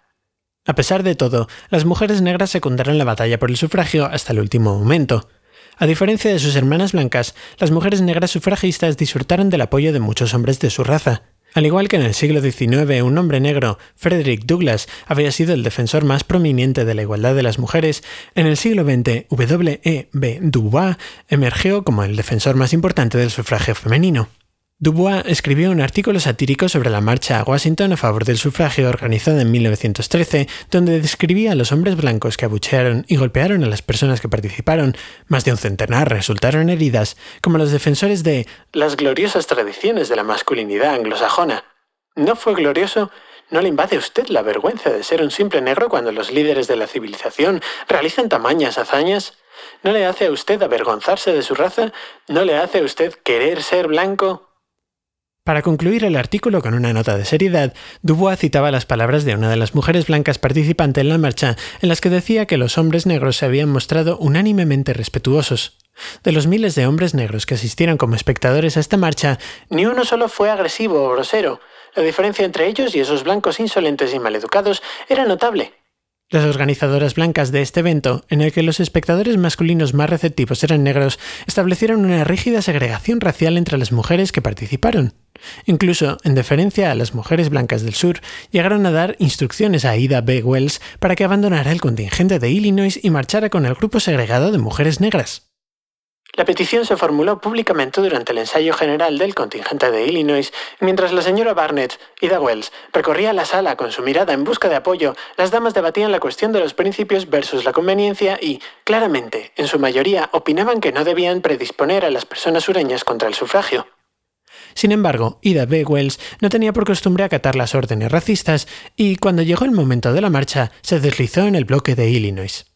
A 0.64 0.74
pesar 0.74 1.02
de 1.02 1.16
todo, 1.16 1.48
las 1.70 1.84
mujeres 1.84 2.22
negras 2.22 2.50
secundaron 2.50 2.98
la 2.98 3.04
batalla 3.04 3.38
por 3.38 3.50
el 3.50 3.56
sufragio 3.56 4.04
hasta 4.04 4.32
el 4.32 4.40
último 4.40 4.78
momento. 4.78 5.28
A 5.76 5.86
diferencia 5.86 6.30
de 6.30 6.38
sus 6.38 6.54
hermanas 6.54 6.92
blancas, 6.92 7.34
las 7.58 7.72
mujeres 7.72 8.00
negras 8.02 8.30
sufragistas 8.30 8.96
disfrutaron 8.96 9.50
del 9.50 9.62
apoyo 9.62 9.92
de 9.92 9.98
muchos 9.98 10.34
hombres 10.34 10.60
de 10.60 10.70
su 10.70 10.84
raza. 10.84 11.31
Al 11.54 11.66
igual 11.66 11.88
que 11.88 11.96
en 11.96 12.02
el 12.02 12.14
siglo 12.14 12.40
XIX 12.40 13.02
un 13.02 13.18
hombre 13.18 13.38
negro, 13.40 13.78
Frederick 13.94 14.44
Douglass, 14.46 14.88
había 15.06 15.30
sido 15.32 15.52
el 15.52 15.62
defensor 15.62 16.04
más 16.04 16.24
prominente 16.24 16.84
de 16.84 16.94
la 16.94 17.02
igualdad 17.02 17.34
de 17.34 17.42
las 17.42 17.58
mujeres, 17.58 18.02
en 18.34 18.46
el 18.46 18.56
siglo 18.56 18.84
XX 18.84 19.26
W. 19.28 19.80
E. 19.84 20.08
B. 20.12 20.38
Du 20.40 20.62
Bois 20.62 20.96
emergió 21.28 21.84
como 21.84 22.04
el 22.04 22.16
defensor 22.16 22.56
más 22.56 22.72
importante 22.72 23.18
del 23.18 23.30
sufragio 23.30 23.74
femenino. 23.74 24.28
Dubois 24.82 25.22
escribió 25.26 25.70
un 25.70 25.80
artículo 25.80 26.18
satírico 26.18 26.68
sobre 26.68 26.90
la 26.90 27.00
marcha 27.00 27.38
a 27.38 27.44
Washington 27.44 27.92
a 27.92 27.96
favor 27.96 28.24
del 28.24 28.36
sufragio 28.36 28.88
organizada 28.88 29.40
en 29.40 29.52
1913, 29.52 30.48
donde 30.72 31.00
describía 31.00 31.52
a 31.52 31.54
los 31.54 31.70
hombres 31.70 31.96
blancos 31.96 32.36
que 32.36 32.46
abuchearon 32.46 33.04
y 33.06 33.14
golpearon 33.14 33.62
a 33.62 33.68
las 33.68 33.80
personas 33.80 34.20
que 34.20 34.28
participaron, 34.28 34.96
más 35.28 35.44
de 35.44 35.52
un 35.52 35.56
centenar 35.56 36.10
resultaron 36.10 36.68
heridas, 36.68 37.16
como 37.40 37.58
los 37.58 37.70
defensores 37.70 38.24
de 38.24 38.48
las 38.72 38.96
gloriosas 38.96 39.46
tradiciones 39.46 40.08
de 40.08 40.16
la 40.16 40.24
masculinidad 40.24 40.96
anglosajona. 40.96 41.62
¿No 42.16 42.34
fue 42.34 42.56
glorioso? 42.56 43.12
¿No 43.50 43.62
le 43.62 43.68
invade 43.68 43.94
a 43.94 44.00
usted 44.00 44.26
la 44.30 44.42
vergüenza 44.42 44.90
de 44.90 45.04
ser 45.04 45.22
un 45.22 45.30
simple 45.30 45.60
negro 45.60 45.90
cuando 45.90 46.10
los 46.10 46.32
líderes 46.32 46.66
de 46.66 46.74
la 46.74 46.88
civilización 46.88 47.62
realizan 47.86 48.28
tamañas 48.28 48.78
hazañas? 48.78 49.34
¿No 49.84 49.92
le 49.92 50.06
hace 50.06 50.26
a 50.26 50.32
usted 50.32 50.60
avergonzarse 50.60 51.32
de 51.32 51.42
su 51.42 51.54
raza? 51.54 51.92
¿No 52.26 52.44
le 52.44 52.56
hace 52.56 52.80
a 52.80 52.82
usted 52.82 53.14
querer 53.22 53.62
ser 53.62 53.86
blanco? 53.86 54.48
Para 55.44 55.62
concluir 55.62 56.04
el 56.04 56.14
artículo 56.14 56.62
con 56.62 56.72
una 56.72 56.92
nota 56.92 57.18
de 57.18 57.24
seriedad, 57.24 57.74
Dubois 58.02 58.38
citaba 58.38 58.70
las 58.70 58.86
palabras 58.86 59.24
de 59.24 59.34
una 59.34 59.50
de 59.50 59.56
las 59.56 59.74
mujeres 59.74 60.06
blancas 60.06 60.38
participantes 60.38 61.02
en 61.02 61.08
la 61.08 61.18
marcha, 61.18 61.56
en 61.80 61.88
las 61.88 62.00
que 62.00 62.10
decía 62.10 62.46
que 62.46 62.56
los 62.56 62.78
hombres 62.78 63.06
negros 63.06 63.38
se 63.38 63.46
habían 63.46 63.68
mostrado 63.68 64.18
unánimemente 64.18 64.92
respetuosos. 64.92 65.78
De 66.22 66.30
los 66.30 66.46
miles 66.46 66.76
de 66.76 66.86
hombres 66.86 67.14
negros 67.14 67.44
que 67.44 67.54
asistieron 67.54 67.96
como 67.96 68.14
espectadores 68.14 68.76
a 68.76 68.80
esta 68.80 68.96
marcha, 68.96 69.40
ni 69.68 69.84
uno 69.84 70.04
solo 70.04 70.28
fue 70.28 70.48
agresivo 70.48 71.02
o 71.02 71.10
grosero. 71.10 71.58
La 71.96 72.04
diferencia 72.04 72.44
entre 72.44 72.68
ellos 72.68 72.94
y 72.94 73.00
esos 73.00 73.24
blancos 73.24 73.58
insolentes 73.58 74.14
y 74.14 74.20
maleducados 74.20 74.80
era 75.08 75.24
notable. 75.24 75.74
Las 76.32 76.46
organizadoras 76.46 77.14
blancas 77.14 77.52
de 77.52 77.60
este 77.60 77.80
evento, 77.80 78.24
en 78.30 78.40
el 78.40 78.52
que 78.52 78.62
los 78.62 78.80
espectadores 78.80 79.36
masculinos 79.36 79.92
más 79.92 80.08
receptivos 80.08 80.64
eran 80.64 80.82
negros, 80.82 81.18
establecieron 81.46 82.06
una 82.06 82.24
rígida 82.24 82.62
segregación 82.62 83.20
racial 83.20 83.58
entre 83.58 83.76
las 83.76 83.92
mujeres 83.92 84.32
que 84.32 84.40
participaron. 84.40 85.12
Incluso, 85.66 86.16
en 86.24 86.34
deferencia 86.34 86.90
a 86.90 86.94
las 86.94 87.14
mujeres 87.14 87.50
blancas 87.50 87.82
del 87.82 87.92
sur, 87.92 88.22
llegaron 88.50 88.86
a 88.86 88.92
dar 88.92 89.14
instrucciones 89.18 89.84
a 89.84 89.94
Ida 89.98 90.22
B. 90.22 90.42
Wells 90.42 90.80
para 91.00 91.16
que 91.16 91.24
abandonara 91.24 91.70
el 91.70 91.82
contingente 91.82 92.38
de 92.38 92.50
Illinois 92.50 92.98
y 93.02 93.10
marchara 93.10 93.50
con 93.50 93.66
el 93.66 93.74
grupo 93.74 94.00
segregado 94.00 94.52
de 94.52 94.58
mujeres 94.58 95.00
negras. 95.00 95.51
La 96.34 96.46
petición 96.46 96.86
se 96.86 96.96
formuló 96.96 97.42
públicamente 97.42 98.00
durante 98.00 98.32
el 98.32 98.38
ensayo 98.38 98.72
general 98.72 99.18
del 99.18 99.34
contingente 99.34 99.90
de 99.90 100.06
Illinois, 100.06 100.50
mientras 100.80 101.12
la 101.12 101.20
señora 101.20 101.52
Barnett, 101.52 102.00
Ida 102.22 102.40
Wells, 102.40 102.72
recorría 102.90 103.34
la 103.34 103.44
sala 103.44 103.76
con 103.76 103.92
su 103.92 104.00
mirada 104.00 104.32
en 104.32 104.42
busca 104.42 104.70
de 104.70 104.76
apoyo, 104.76 105.14
las 105.36 105.50
damas 105.50 105.74
debatían 105.74 106.10
la 106.10 106.20
cuestión 106.20 106.52
de 106.52 106.60
los 106.60 106.72
principios 106.72 107.28
versus 107.28 107.66
la 107.66 107.74
conveniencia 107.74 108.38
y, 108.40 108.62
claramente, 108.84 109.52
en 109.56 109.68
su 109.68 109.78
mayoría, 109.78 110.30
opinaban 110.32 110.80
que 110.80 110.92
no 110.92 111.04
debían 111.04 111.42
predisponer 111.42 112.06
a 112.06 112.10
las 112.10 112.24
personas 112.24 112.64
sureñas 112.64 113.04
contra 113.04 113.28
el 113.28 113.34
sufragio. 113.34 113.86
Sin 114.72 114.90
embargo, 114.90 115.38
Ida 115.42 115.66
B. 115.66 115.84
Wells 115.84 116.18
no 116.40 116.48
tenía 116.48 116.72
por 116.72 116.86
costumbre 116.86 117.24
acatar 117.24 117.56
las 117.56 117.74
órdenes 117.74 118.10
racistas 118.10 118.68
y, 118.96 119.16
cuando 119.16 119.42
llegó 119.42 119.66
el 119.66 119.72
momento 119.72 120.14
de 120.14 120.22
la 120.22 120.30
marcha, 120.30 120.72
se 120.80 120.98
deslizó 120.98 121.42
en 121.42 121.56
el 121.56 121.66
bloque 121.66 121.94
de 121.94 122.08
Illinois. 122.08 122.71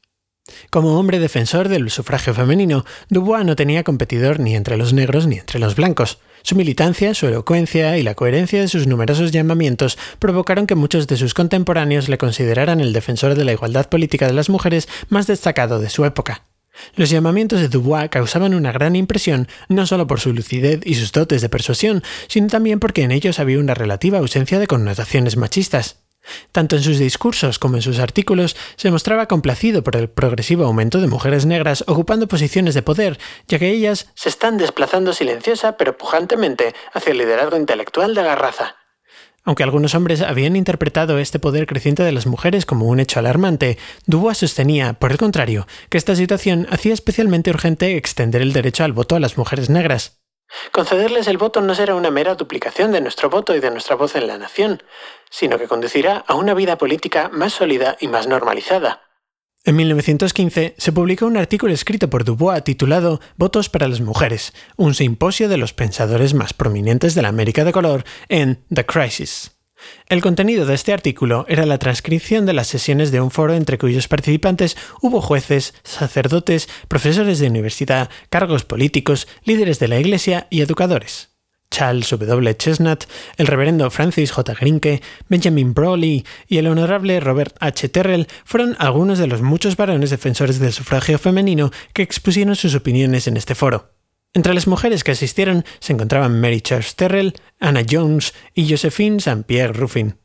Como 0.71 0.99
hombre 0.99 1.19
defensor 1.19 1.69
del 1.69 1.91
sufragio 1.91 2.35
femenino, 2.35 2.85
Dubois 3.09 3.45
no 3.45 3.57
tenía 3.57 3.83
competidor 3.83 4.41
ni 4.41 4.55
entre 4.55 4.77
los 4.77 4.93
negros 4.93 5.27
ni 5.27 5.39
entre 5.39 5.59
los 5.59 5.75
blancos. 5.75 6.19
Su 6.43 6.55
militancia, 6.55 7.15
su 7.15 7.27
elocuencia 7.27 7.99
y 7.99 8.03
la 8.03 8.15
coherencia 8.15 8.61
de 8.61 8.69
sus 8.69 8.87
numerosos 8.87 9.33
llamamientos 9.33 9.99
provocaron 10.19 10.67
que 10.67 10.77
muchos 10.77 11.07
de 11.09 11.17
sus 11.17 11.35
contemporáneos 11.35 12.09
le 12.09 12.19
consideraran 12.19 12.81
el 12.81 12.93
defensor 12.93 13.35
de 13.35 13.45
la 13.45 13.53
igualdad 13.53 13.89
política 13.89 14.27
de 14.27 14.35
las 14.35 14.49
mujeres 14.49 14.89
más 15.09 15.27
destacado 15.27 15.81
de 15.81 15.91
su 15.91 16.05
época. 16.05 16.45
Los 16.95 17.11
llamamientos 17.11 17.61
de 17.61 17.69
Dubois 17.69 18.11
causaban 18.11 18.55
una 18.55 18.71
gran 18.71 18.97
impresión 18.97 19.49
no 19.69 19.87
solo 19.87 20.07
por 20.07 20.21
su 20.21 20.33
lucidez 20.33 20.81
y 20.85 20.95
sus 20.95 21.11
dotes 21.11 21.43
de 21.43 21.49
persuasión, 21.49 22.03
sino 22.29 22.49
también 22.49 22.81
porque 22.81 23.03
en 23.03 23.13
ellos 23.13 23.41
había 23.41 23.59
una 23.59 23.75
relativa 23.75 24.19
ausencia 24.19 24.59
de 24.59 24.67
connotaciones 24.67 25.37
machistas. 25.37 26.06
Tanto 26.53 26.77
en 26.77 26.83
sus 26.83 26.99
discursos 26.99 27.59
como 27.59 27.77
en 27.77 27.83
sus 27.83 27.99
artículos 27.99 28.57
se 28.77 28.91
mostraba 28.91 29.27
complacido 29.27 29.83
por 29.83 29.97
el 29.97 30.09
progresivo 30.09 30.65
aumento 30.65 31.01
de 31.01 31.07
mujeres 31.07 31.47
negras 31.47 31.85
ocupando 31.87 32.29
posiciones 32.29 32.75
de 32.75 32.83
poder, 32.83 33.19
ya 33.49 33.59
que 33.59 33.71
ellas 33.71 34.11
se 34.15 34.29
están 34.29 34.57
desplazando 34.57 35.13
silenciosa 35.13 35.77
pero 35.77 35.97
pujantemente 35.97 36.75
hacia 36.93 37.13
el 37.13 37.19
liderazgo 37.19 37.57
intelectual 37.57 38.15
de 38.15 38.23
la 38.23 38.35
raza. 38.35 38.77
Aunque 39.47 39.63
algunos 39.63 39.95
hombres 39.95 40.23
habían 40.23 40.57
interpretado 40.57 41.21
este 41.21 41.39
poder 41.39 41.67
creciente 41.67 42.03
de 42.03 42.11
las 42.11 42.27
mujeres 42.27 42.67
como 42.67 42.87
un 42.87 42.99
hecho 42.99 43.21
alarmante, 43.21 43.79
Dubois 44.05 44.39
sostenía, 44.39 44.95
por 44.95 45.13
el 45.13 45.19
contrario, 45.19 45.69
que 45.89 45.99
esta 45.99 46.17
situación 46.17 46.67
hacía 46.69 46.93
especialmente 46.93 47.51
urgente 47.51 47.97
extender 47.97 48.43
el 48.43 48.53
derecho 48.53 48.83
al 48.83 48.93
voto 48.93 49.15
a 49.15 49.21
las 49.21 49.39
mujeres 49.39 49.71
negras. 49.71 50.26
Concederles 50.73 51.27
el 51.27 51.39
voto 51.39 51.61
no 51.61 51.75
será 51.75 51.95
una 51.95 52.11
mera 52.11 52.35
duplicación 52.35 52.93
de 52.93 53.01
nuestro 53.01 53.31
voto 53.31 53.55
y 53.55 53.61
de 53.61 53.71
nuestra 53.71 53.97
voz 53.97 54.15
en 54.17 54.27
la 54.27 54.39
nación, 54.39 54.83
sino 55.31 55.59
que 55.59 55.69
conducirá 55.69 56.25
a 56.27 56.35
una 56.35 56.55
vida 56.55 56.79
política 56.79 57.29
más 57.33 57.53
sólida 57.53 57.97
y 58.01 58.09
más 58.09 58.27
normalizada. 58.27 59.03
En 59.65 59.75
1915 59.75 60.77
se 60.79 60.93
publicó 60.93 61.27
un 61.27 61.37
artículo 61.37 61.73
escrito 61.73 62.09
por 62.09 62.23
Dubois 62.23 62.63
titulado 62.63 63.21
Votos 63.37 63.69
para 63.69 63.89
las 63.89 64.01
Mujeres, 64.01 64.53
un 64.77 64.95
simposio 64.95 65.49
de 65.49 65.57
los 65.57 65.73
pensadores 65.73 66.35
más 66.35 66.55
prominentes 66.55 67.17
de 67.17 67.23
la 67.23 67.29
América 67.29 67.65
de 67.65 67.73
color 67.73 68.05
en 68.29 68.65
The 68.73 68.87
Crisis. 68.87 69.56
El 70.09 70.23
contenido 70.23 70.67
de 70.67 70.75
este 70.75 70.93
artículo 70.93 71.45
era 71.49 71.67
la 71.67 71.79
transcripción 71.79 72.47
de 72.47 72.53
las 72.53 72.67
sesiones 72.67 73.11
de 73.11 73.21
un 73.21 73.31
foro 73.31 73.55
entre 73.55 73.79
cuyos 73.79 74.09
participantes 74.09 74.77
hubo 75.03 75.21
jueces, 75.21 75.75
sacerdotes, 75.83 76.69
profesores 76.89 77.39
de 77.39 77.49
universidad, 77.49 78.11
cargos 78.31 78.65
políticos, 78.65 79.29
líderes 79.45 79.79
de 79.79 79.89
la 79.89 79.99
Iglesia 79.99 80.47
y 80.51 80.61
educadores. 80.61 81.37
Charles 81.71 82.09
W. 82.11 82.57
Chestnut, 82.57 83.05
el 83.37 83.47
reverendo 83.47 83.91
Francis 83.91 84.31
J. 84.31 84.55
Grinke, 84.55 85.03
Benjamin 85.29 85.75
Brawley 85.75 86.25
y 86.47 86.59
el 86.59 86.69
honorable 86.69 87.21
Robert 87.21 87.57
H. 87.61 87.89
Terrell 87.89 88.29
fueron 88.45 88.77
algunos 88.79 89.19
de 89.19 89.27
los 89.27 89.43
muchos 89.43 89.77
varones 89.77 90.11
defensores 90.11 90.59
del 90.59 90.73
sufragio 90.73 91.19
femenino 91.19 91.71
que 91.93 92.03
expusieron 92.03 92.57
sus 92.57 92.75
opiniones 92.75 93.27
en 93.27 93.37
este 93.37 93.55
foro. 93.55 93.96
Entre 94.37 94.53
las 94.53 94.67
mujeres 94.67 95.03
que 95.03 95.13
asistieron 95.13 95.65
se 95.81 95.95
encontraban 95.95 96.43
Mary 96.43 96.61
Charles 96.61 96.95
Terrell, 96.95 97.33
Anna 97.59 97.81
Jones 97.91 98.35
y 98.53 98.69
Josephine 98.69 99.17
St. 99.17 99.45
Pierre 99.45 99.73
Ruffin. 99.73 100.19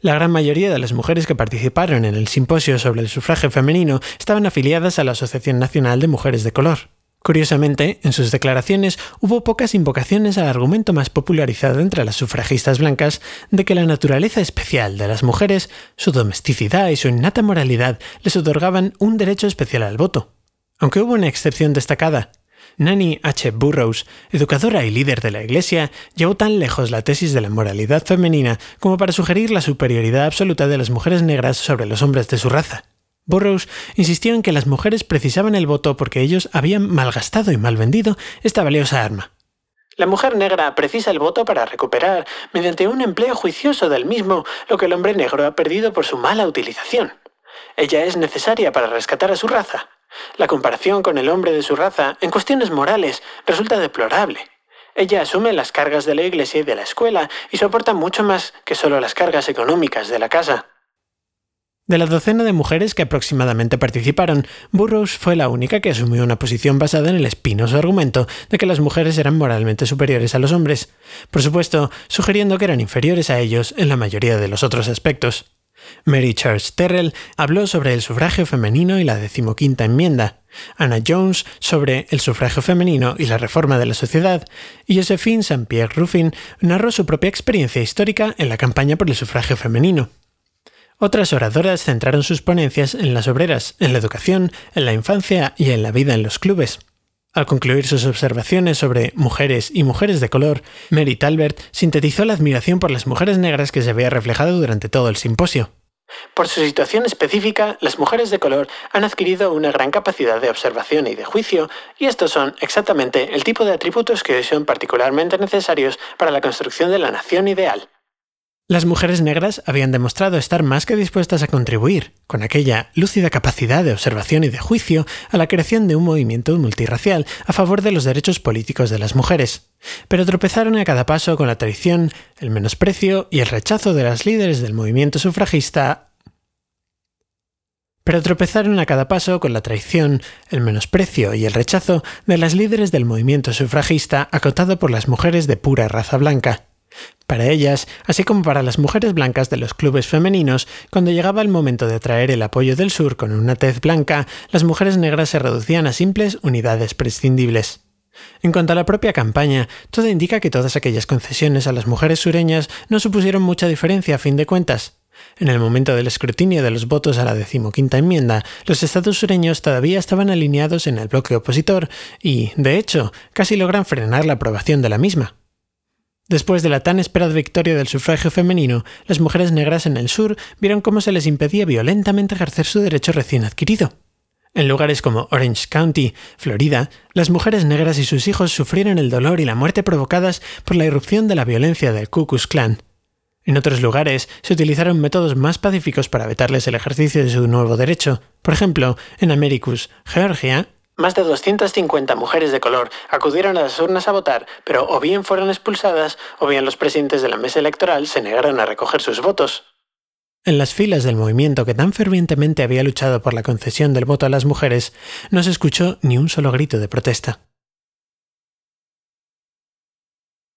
La 0.00 0.14
gran 0.14 0.30
mayoría 0.30 0.72
de 0.72 0.78
las 0.78 0.92
mujeres 0.92 1.26
que 1.26 1.34
participaron 1.34 2.04
en 2.04 2.14
el 2.14 2.28
simposio 2.28 2.78
sobre 2.78 3.00
el 3.00 3.08
sufragio 3.08 3.50
femenino 3.50 3.98
estaban 4.20 4.46
afiliadas 4.46 5.00
a 5.00 5.04
la 5.04 5.10
Asociación 5.10 5.58
Nacional 5.58 5.98
de 5.98 6.06
Mujeres 6.06 6.44
de 6.44 6.52
Color. 6.52 6.90
Curiosamente, 7.24 7.98
en 8.04 8.12
sus 8.12 8.30
declaraciones 8.30 9.00
hubo 9.18 9.42
pocas 9.42 9.74
invocaciones 9.74 10.38
al 10.38 10.46
argumento 10.46 10.92
más 10.92 11.10
popularizado 11.10 11.80
entre 11.80 12.04
las 12.04 12.14
sufragistas 12.14 12.78
blancas 12.78 13.20
de 13.50 13.64
que 13.64 13.74
la 13.74 13.84
naturaleza 13.84 14.42
especial 14.42 14.96
de 14.96 15.08
las 15.08 15.24
mujeres, 15.24 15.70
su 15.96 16.12
domesticidad 16.12 16.86
y 16.86 16.94
su 16.94 17.08
innata 17.08 17.42
moralidad 17.42 17.98
les 18.22 18.36
otorgaban 18.36 18.92
un 19.00 19.16
derecho 19.16 19.48
especial 19.48 19.82
al 19.82 19.96
voto. 19.96 20.34
Aunque 20.78 21.00
hubo 21.00 21.14
una 21.14 21.26
excepción 21.26 21.72
destacada. 21.72 22.30
Nanny 22.76 23.20
H. 23.22 23.50
Burroughs, 23.52 24.06
educadora 24.30 24.84
y 24.84 24.90
líder 24.90 25.20
de 25.20 25.30
la 25.30 25.42
Iglesia, 25.42 25.90
llevó 26.14 26.36
tan 26.36 26.58
lejos 26.58 26.90
la 26.90 27.02
tesis 27.02 27.32
de 27.32 27.40
la 27.40 27.50
moralidad 27.50 28.04
femenina 28.04 28.58
como 28.80 28.96
para 28.96 29.12
sugerir 29.12 29.50
la 29.50 29.60
superioridad 29.60 30.26
absoluta 30.26 30.66
de 30.66 30.78
las 30.78 30.90
mujeres 30.90 31.22
negras 31.22 31.56
sobre 31.56 31.86
los 31.86 32.02
hombres 32.02 32.28
de 32.28 32.38
su 32.38 32.48
raza. 32.48 32.84
Burroughs 33.26 33.68
insistió 33.96 34.34
en 34.34 34.42
que 34.42 34.52
las 34.52 34.66
mujeres 34.66 35.04
precisaban 35.04 35.54
el 35.54 35.66
voto 35.66 35.96
porque 35.96 36.20
ellos 36.20 36.50
habían 36.52 36.88
malgastado 36.90 37.52
y 37.52 37.56
mal 37.56 37.76
vendido 37.76 38.16
esta 38.42 38.62
valiosa 38.62 39.02
arma. 39.02 39.32
La 39.96 40.06
mujer 40.06 40.36
negra 40.36 40.74
precisa 40.74 41.12
el 41.12 41.20
voto 41.20 41.44
para 41.44 41.64
recuperar, 41.66 42.26
mediante 42.52 42.88
un 42.88 43.00
empleo 43.00 43.34
juicioso 43.36 43.88
del 43.88 44.06
mismo, 44.06 44.44
lo 44.68 44.76
que 44.76 44.86
el 44.86 44.92
hombre 44.92 45.14
negro 45.14 45.46
ha 45.46 45.54
perdido 45.54 45.92
por 45.92 46.04
su 46.04 46.18
mala 46.18 46.46
utilización. 46.46 47.12
Ella 47.76 48.04
es 48.04 48.16
necesaria 48.16 48.72
para 48.72 48.88
rescatar 48.88 49.30
a 49.30 49.36
su 49.36 49.46
raza. 49.46 49.88
La 50.36 50.46
comparación 50.46 51.02
con 51.02 51.18
el 51.18 51.28
hombre 51.28 51.52
de 51.52 51.62
su 51.62 51.76
raza, 51.76 52.16
en 52.20 52.30
cuestiones 52.30 52.70
morales, 52.70 53.22
resulta 53.46 53.78
deplorable. 53.78 54.40
Ella 54.94 55.22
asume 55.22 55.52
las 55.52 55.72
cargas 55.72 56.04
de 56.04 56.14
la 56.14 56.22
iglesia 56.22 56.60
y 56.60 56.64
de 56.64 56.76
la 56.76 56.82
escuela 56.82 57.28
y 57.50 57.56
soporta 57.56 57.94
mucho 57.94 58.22
más 58.22 58.54
que 58.64 58.74
solo 58.74 59.00
las 59.00 59.14
cargas 59.14 59.48
económicas 59.48 60.08
de 60.08 60.18
la 60.18 60.28
casa. 60.28 60.66
De 61.86 61.98
la 61.98 62.06
docena 62.06 62.44
de 62.44 62.54
mujeres 62.54 62.94
que 62.94 63.02
aproximadamente 63.02 63.76
participaron, 63.76 64.46
Burroughs 64.70 65.18
fue 65.18 65.36
la 65.36 65.50
única 65.50 65.80
que 65.80 65.90
asumió 65.90 66.22
una 66.24 66.38
posición 66.38 66.78
basada 66.78 67.10
en 67.10 67.16
el 67.16 67.26
espinoso 67.26 67.76
argumento 67.76 68.26
de 68.48 68.56
que 68.56 68.64
las 68.64 68.80
mujeres 68.80 69.18
eran 69.18 69.36
moralmente 69.36 69.84
superiores 69.84 70.34
a 70.34 70.38
los 70.38 70.52
hombres, 70.52 70.94
por 71.30 71.42
supuesto, 71.42 71.90
sugiriendo 72.08 72.56
que 72.56 72.64
eran 72.64 72.80
inferiores 72.80 73.28
a 73.28 73.38
ellos 73.38 73.74
en 73.76 73.90
la 73.90 73.98
mayoría 73.98 74.38
de 74.38 74.48
los 74.48 74.62
otros 74.62 74.88
aspectos. 74.88 75.44
Mary 76.04 76.34
Charles 76.34 76.74
Terrell 76.74 77.14
habló 77.36 77.66
sobre 77.66 77.94
el 77.94 78.02
sufragio 78.02 78.46
femenino 78.46 78.98
y 78.98 79.04
la 79.04 79.16
decimoquinta 79.16 79.84
enmienda, 79.84 80.40
Anna 80.76 80.98
Jones 81.06 81.46
sobre 81.58 82.06
el 82.10 82.20
sufragio 82.20 82.62
femenino 82.62 83.16
y 83.18 83.26
la 83.26 83.38
reforma 83.38 83.78
de 83.78 83.86
la 83.86 83.94
sociedad, 83.94 84.44
y 84.86 84.96
Josephine 84.96 85.40
St. 85.40 85.66
Pierre 85.66 85.94
Ruffin 85.94 86.32
narró 86.60 86.92
su 86.92 87.06
propia 87.06 87.28
experiencia 87.28 87.82
histórica 87.82 88.34
en 88.38 88.48
la 88.48 88.56
campaña 88.56 88.96
por 88.96 89.08
el 89.08 89.16
sufragio 89.16 89.56
femenino. 89.56 90.10
Otras 90.98 91.32
oradoras 91.32 91.82
centraron 91.82 92.22
sus 92.22 92.40
ponencias 92.40 92.94
en 92.94 93.14
las 93.14 93.26
obreras, 93.26 93.74
en 93.80 93.92
la 93.92 93.98
educación, 93.98 94.52
en 94.74 94.84
la 94.84 94.92
infancia 94.92 95.54
y 95.56 95.70
en 95.70 95.82
la 95.82 95.90
vida 95.90 96.14
en 96.14 96.22
los 96.22 96.38
clubes. 96.38 96.78
Al 97.34 97.46
concluir 97.46 97.84
sus 97.84 98.06
observaciones 98.06 98.78
sobre 98.78 99.12
mujeres 99.16 99.72
y 99.74 99.82
mujeres 99.82 100.20
de 100.20 100.30
color, 100.30 100.62
Mary 100.90 101.16
Talbert 101.16 101.58
sintetizó 101.72 102.24
la 102.24 102.34
admiración 102.34 102.78
por 102.78 102.92
las 102.92 103.08
mujeres 103.08 103.38
negras 103.38 103.72
que 103.72 103.82
se 103.82 103.90
había 103.90 104.08
reflejado 104.08 104.56
durante 104.60 104.88
todo 104.88 105.08
el 105.08 105.16
simposio. 105.16 105.70
Por 106.34 106.46
su 106.46 106.60
situación 106.60 107.06
específica, 107.06 107.76
las 107.80 107.98
mujeres 107.98 108.30
de 108.30 108.38
color 108.38 108.68
han 108.92 109.02
adquirido 109.02 109.52
una 109.52 109.72
gran 109.72 109.90
capacidad 109.90 110.40
de 110.40 110.48
observación 110.48 111.08
y 111.08 111.16
de 111.16 111.24
juicio, 111.24 111.68
y 111.98 112.06
estos 112.06 112.30
son 112.30 112.54
exactamente 112.60 113.34
el 113.34 113.42
tipo 113.42 113.64
de 113.64 113.72
atributos 113.72 114.22
que 114.22 114.36
hoy 114.36 114.44
son 114.44 114.64
particularmente 114.64 115.36
necesarios 115.36 115.98
para 116.16 116.30
la 116.30 116.40
construcción 116.40 116.92
de 116.92 117.00
la 117.00 117.10
nación 117.10 117.48
ideal. 117.48 117.88
Las 118.66 118.86
mujeres 118.86 119.20
negras 119.20 119.62
habían 119.66 119.92
demostrado 119.92 120.38
estar 120.38 120.62
más 120.62 120.86
que 120.86 120.96
dispuestas 120.96 121.42
a 121.42 121.48
contribuir, 121.48 122.14
con 122.26 122.42
aquella 122.42 122.90
lúcida 122.94 123.28
capacidad 123.28 123.84
de 123.84 123.92
observación 123.92 124.42
y 124.42 124.48
de 124.48 124.56
juicio, 124.56 125.04
a 125.28 125.36
la 125.36 125.48
creación 125.48 125.86
de 125.86 125.96
un 125.96 126.04
movimiento 126.04 126.56
multirracial 126.56 127.26
a 127.44 127.52
favor 127.52 127.82
de 127.82 127.92
los 127.92 128.04
derechos 128.04 128.40
políticos 128.40 128.88
de 128.88 128.98
las 128.98 129.14
mujeres. 129.14 129.68
Pero 130.08 130.24
tropezaron 130.24 130.78
a 130.78 130.84
cada 130.86 131.04
paso 131.04 131.36
con 131.36 131.46
la 131.46 131.58
traición, 131.58 132.10
el 132.38 132.48
menosprecio 132.48 133.28
y 133.30 133.40
el 133.40 133.48
rechazo 133.48 133.92
de 133.92 134.04
las 134.04 134.24
líderes 134.24 134.62
del 134.62 134.72
movimiento 134.72 135.18
sufragista 135.18 136.08
pero 138.06 138.20
tropezaron 138.20 138.78
a 138.78 138.84
cada 138.84 139.08
paso 139.08 139.40
con 139.40 139.54
la 139.54 139.62
traición, 139.62 140.22
el 140.50 140.60
menosprecio 140.60 141.32
y 141.34 141.46
el 141.46 141.54
rechazo 141.54 142.04
de 142.26 142.36
las 142.36 142.54
líderes 142.54 142.92
del 142.92 143.06
movimiento 143.06 143.54
sufragista 143.54 144.28
acotado 144.30 144.78
por 144.78 144.90
las 144.90 145.08
mujeres 145.08 145.46
de 145.46 145.56
pura 145.56 145.88
raza 145.88 146.18
blanca. 146.18 146.64
Para 147.26 147.48
ellas, 147.48 147.88
así 148.04 148.22
como 148.22 148.42
para 148.42 148.62
las 148.62 148.78
mujeres 148.78 149.14
blancas 149.14 149.48
de 149.48 149.56
los 149.56 149.72
clubes 149.72 150.06
femeninos, 150.06 150.68
cuando 150.90 151.10
llegaba 151.10 151.42
el 151.42 151.48
momento 151.48 151.86
de 151.86 151.94
atraer 151.94 152.30
el 152.30 152.42
apoyo 152.42 152.76
del 152.76 152.90
sur 152.90 153.16
con 153.16 153.32
una 153.32 153.56
tez 153.56 153.80
blanca, 153.80 154.26
las 154.50 154.64
mujeres 154.64 154.98
negras 154.98 155.30
se 155.30 155.38
reducían 155.38 155.86
a 155.86 155.92
simples 155.92 156.38
unidades 156.42 156.94
prescindibles. 156.94 157.80
En 158.42 158.52
cuanto 158.52 158.72
a 158.72 158.76
la 158.76 158.86
propia 158.86 159.12
campaña, 159.12 159.68
todo 159.90 160.08
indica 160.08 160.40
que 160.40 160.50
todas 160.50 160.76
aquellas 160.76 161.06
concesiones 161.06 161.66
a 161.66 161.72
las 161.72 161.86
mujeres 161.86 162.20
sureñas 162.20 162.68
no 162.88 163.00
supusieron 163.00 163.42
mucha 163.42 163.66
diferencia 163.68 164.16
a 164.16 164.18
fin 164.18 164.36
de 164.36 164.46
cuentas. 164.46 164.98
En 165.38 165.48
el 165.48 165.58
momento 165.58 165.94
del 165.94 166.06
escrutinio 166.06 166.62
de 166.62 166.70
los 166.70 166.86
votos 166.86 167.18
a 167.18 167.24
la 167.24 167.34
decimoquinta 167.34 167.98
enmienda, 167.98 168.44
los 168.66 168.82
estados 168.82 169.18
sureños 169.18 169.62
todavía 169.62 169.98
estaban 169.98 170.30
alineados 170.30 170.86
en 170.86 170.98
el 170.98 171.08
bloque 171.08 171.36
opositor 171.36 171.88
y, 172.22 172.52
de 172.56 172.78
hecho, 172.78 173.12
casi 173.32 173.56
logran 173.56 173.84
frenar 173.84 174.26
la 174.26 174.34
aprobación 174.34 174.82
de 174.82 174.88
la 174.88 174.98
misma. 174.98 175.36
Después 176.28 176.62
de 176.62 176.70
la 176.70 176.80
tan 176.80 176.98
esperada 176.98 177.34
victoria 177.34 177.74
del 177.74 177.86
sufragio 177.86 178.30
femenino, 178.30 178.84
las 179.06 179.20
mujeres 179.20 179.52
negras 179.52 179.84
en 179.84 179.98
el 179.98 180.08
sur 180.08 180.36
vieron 180.58 180.80
cómo 180.80 181.02
se 181.02 181.12
les 181.12 181.26
impedía 181.26 181.66
violentamente 181.66 182.34
ejercer 182.34 182.64
su 182.64 182.80
derecho 182.80 183.12
recién 183.12 183.44
adquirido. 183.44 183.92
En 184.54 184.68
lugares 184.68 185.02
como 185.02 185.28
Orange 185.32 185.66
County, 185.68 186.14
Florida, 186.38 186.88
las 187.12 187.28
mujeres 187.28 187.64
negras 187.64 187.98
y 187.98 188.04
sus 188.04 188.26
hijos 188.28 188.52
sufrieron 188.52 188.98
el 188.98 189.10
dolor 189.10 189.40
y 189.40 189.44
la 189.44 189.54
muerte 189.56 189.82
provocadas 189.82 190.40
por 190.64 190.76
la 190.76 190.86
irrupción 190.86 191.28
de 191.28 191.34
la 191.34 191.44
violencia 191.44 191.92
del 191.92 192.08
Ku 192.08 192.26
Klux 192.26 192.46
Klan. 192.46 192.78
En 193.44 193.58
otros 193.58 193.82
lugares 193.82 194.28
se 194.42 194.54
utilizaron 194.54 195.00
métodos 195.00 195.36
más 195.36 195.58
pacíficos 195.58 196.08
para 196.08 196.26
vetarles 196.26 196.66
el 196.66 196.76
ejercicio 196.76 197.22
de 197.22 197.30
su 197.30 197.46
nuevo 197.46 197.76
derecho. 197.76 198.22
Por 198.40 198.54
ejemplo, 198.54 198.96
en 199.18 199.30
Americus, 199.30 199.90
Georgia, 200.06 200.68
más 200.96 201.14
de 201.14 201.22
250 201.22 202.14
mujeres 202.16 202.52
de 202.52 202.60
color 202.60 202.90
acudieron 203.10 203.56
a 203.58 203.62
las 203.62 203.78
urnas 203.80 204.08
a 204.08 204.12
votar, 204.12 204.46
pero 204.64 204.86
o 204.88 205.00
bien 205.00 205.24
fueron 205.24 205.48
expulsadas 205.48 206.18
o 206.38 206.46
bien 206.46 206.64
los 206.64 206.76
presidentes 206.76 207.22
de 207.22 207.28
la 207.28 207.36
mesa 207.36 207.58
electoral 207.58 208.06
se 208.06 208.22
negaron 208.22 208.60
a 208.60 208.66
recoger 208.66 209.00
sus 209.00 209.20
votos. 209.20 209.64
En 210.44 210.58
las 210.58 210.74
filas 210.74 211.04
del 211.04 211.16
movimiento 211.16 211.64
que 211.64 211.74
tan 211.74 211.94
fervientemente 211.94 212.62
había 212.62 212.82
luchado 212.82 213.22
por 213.22 213.32
la 213.32 213.42
concesión 213.42 213.94
del 213.94 214.04
voto 214.04 214.26
a 214.26 214.28
las 214.28 214.44
mujeres, 214.44 214.92
no 215.30 215.42
se 215.42 215.50
escuchó 215.50 215.98
ni 216.02 216.18
un 216.18 216.28
solo 216.28 216.52
grito 216.52 216.78
de 216.78 216.88
protesta. 216.88 217.40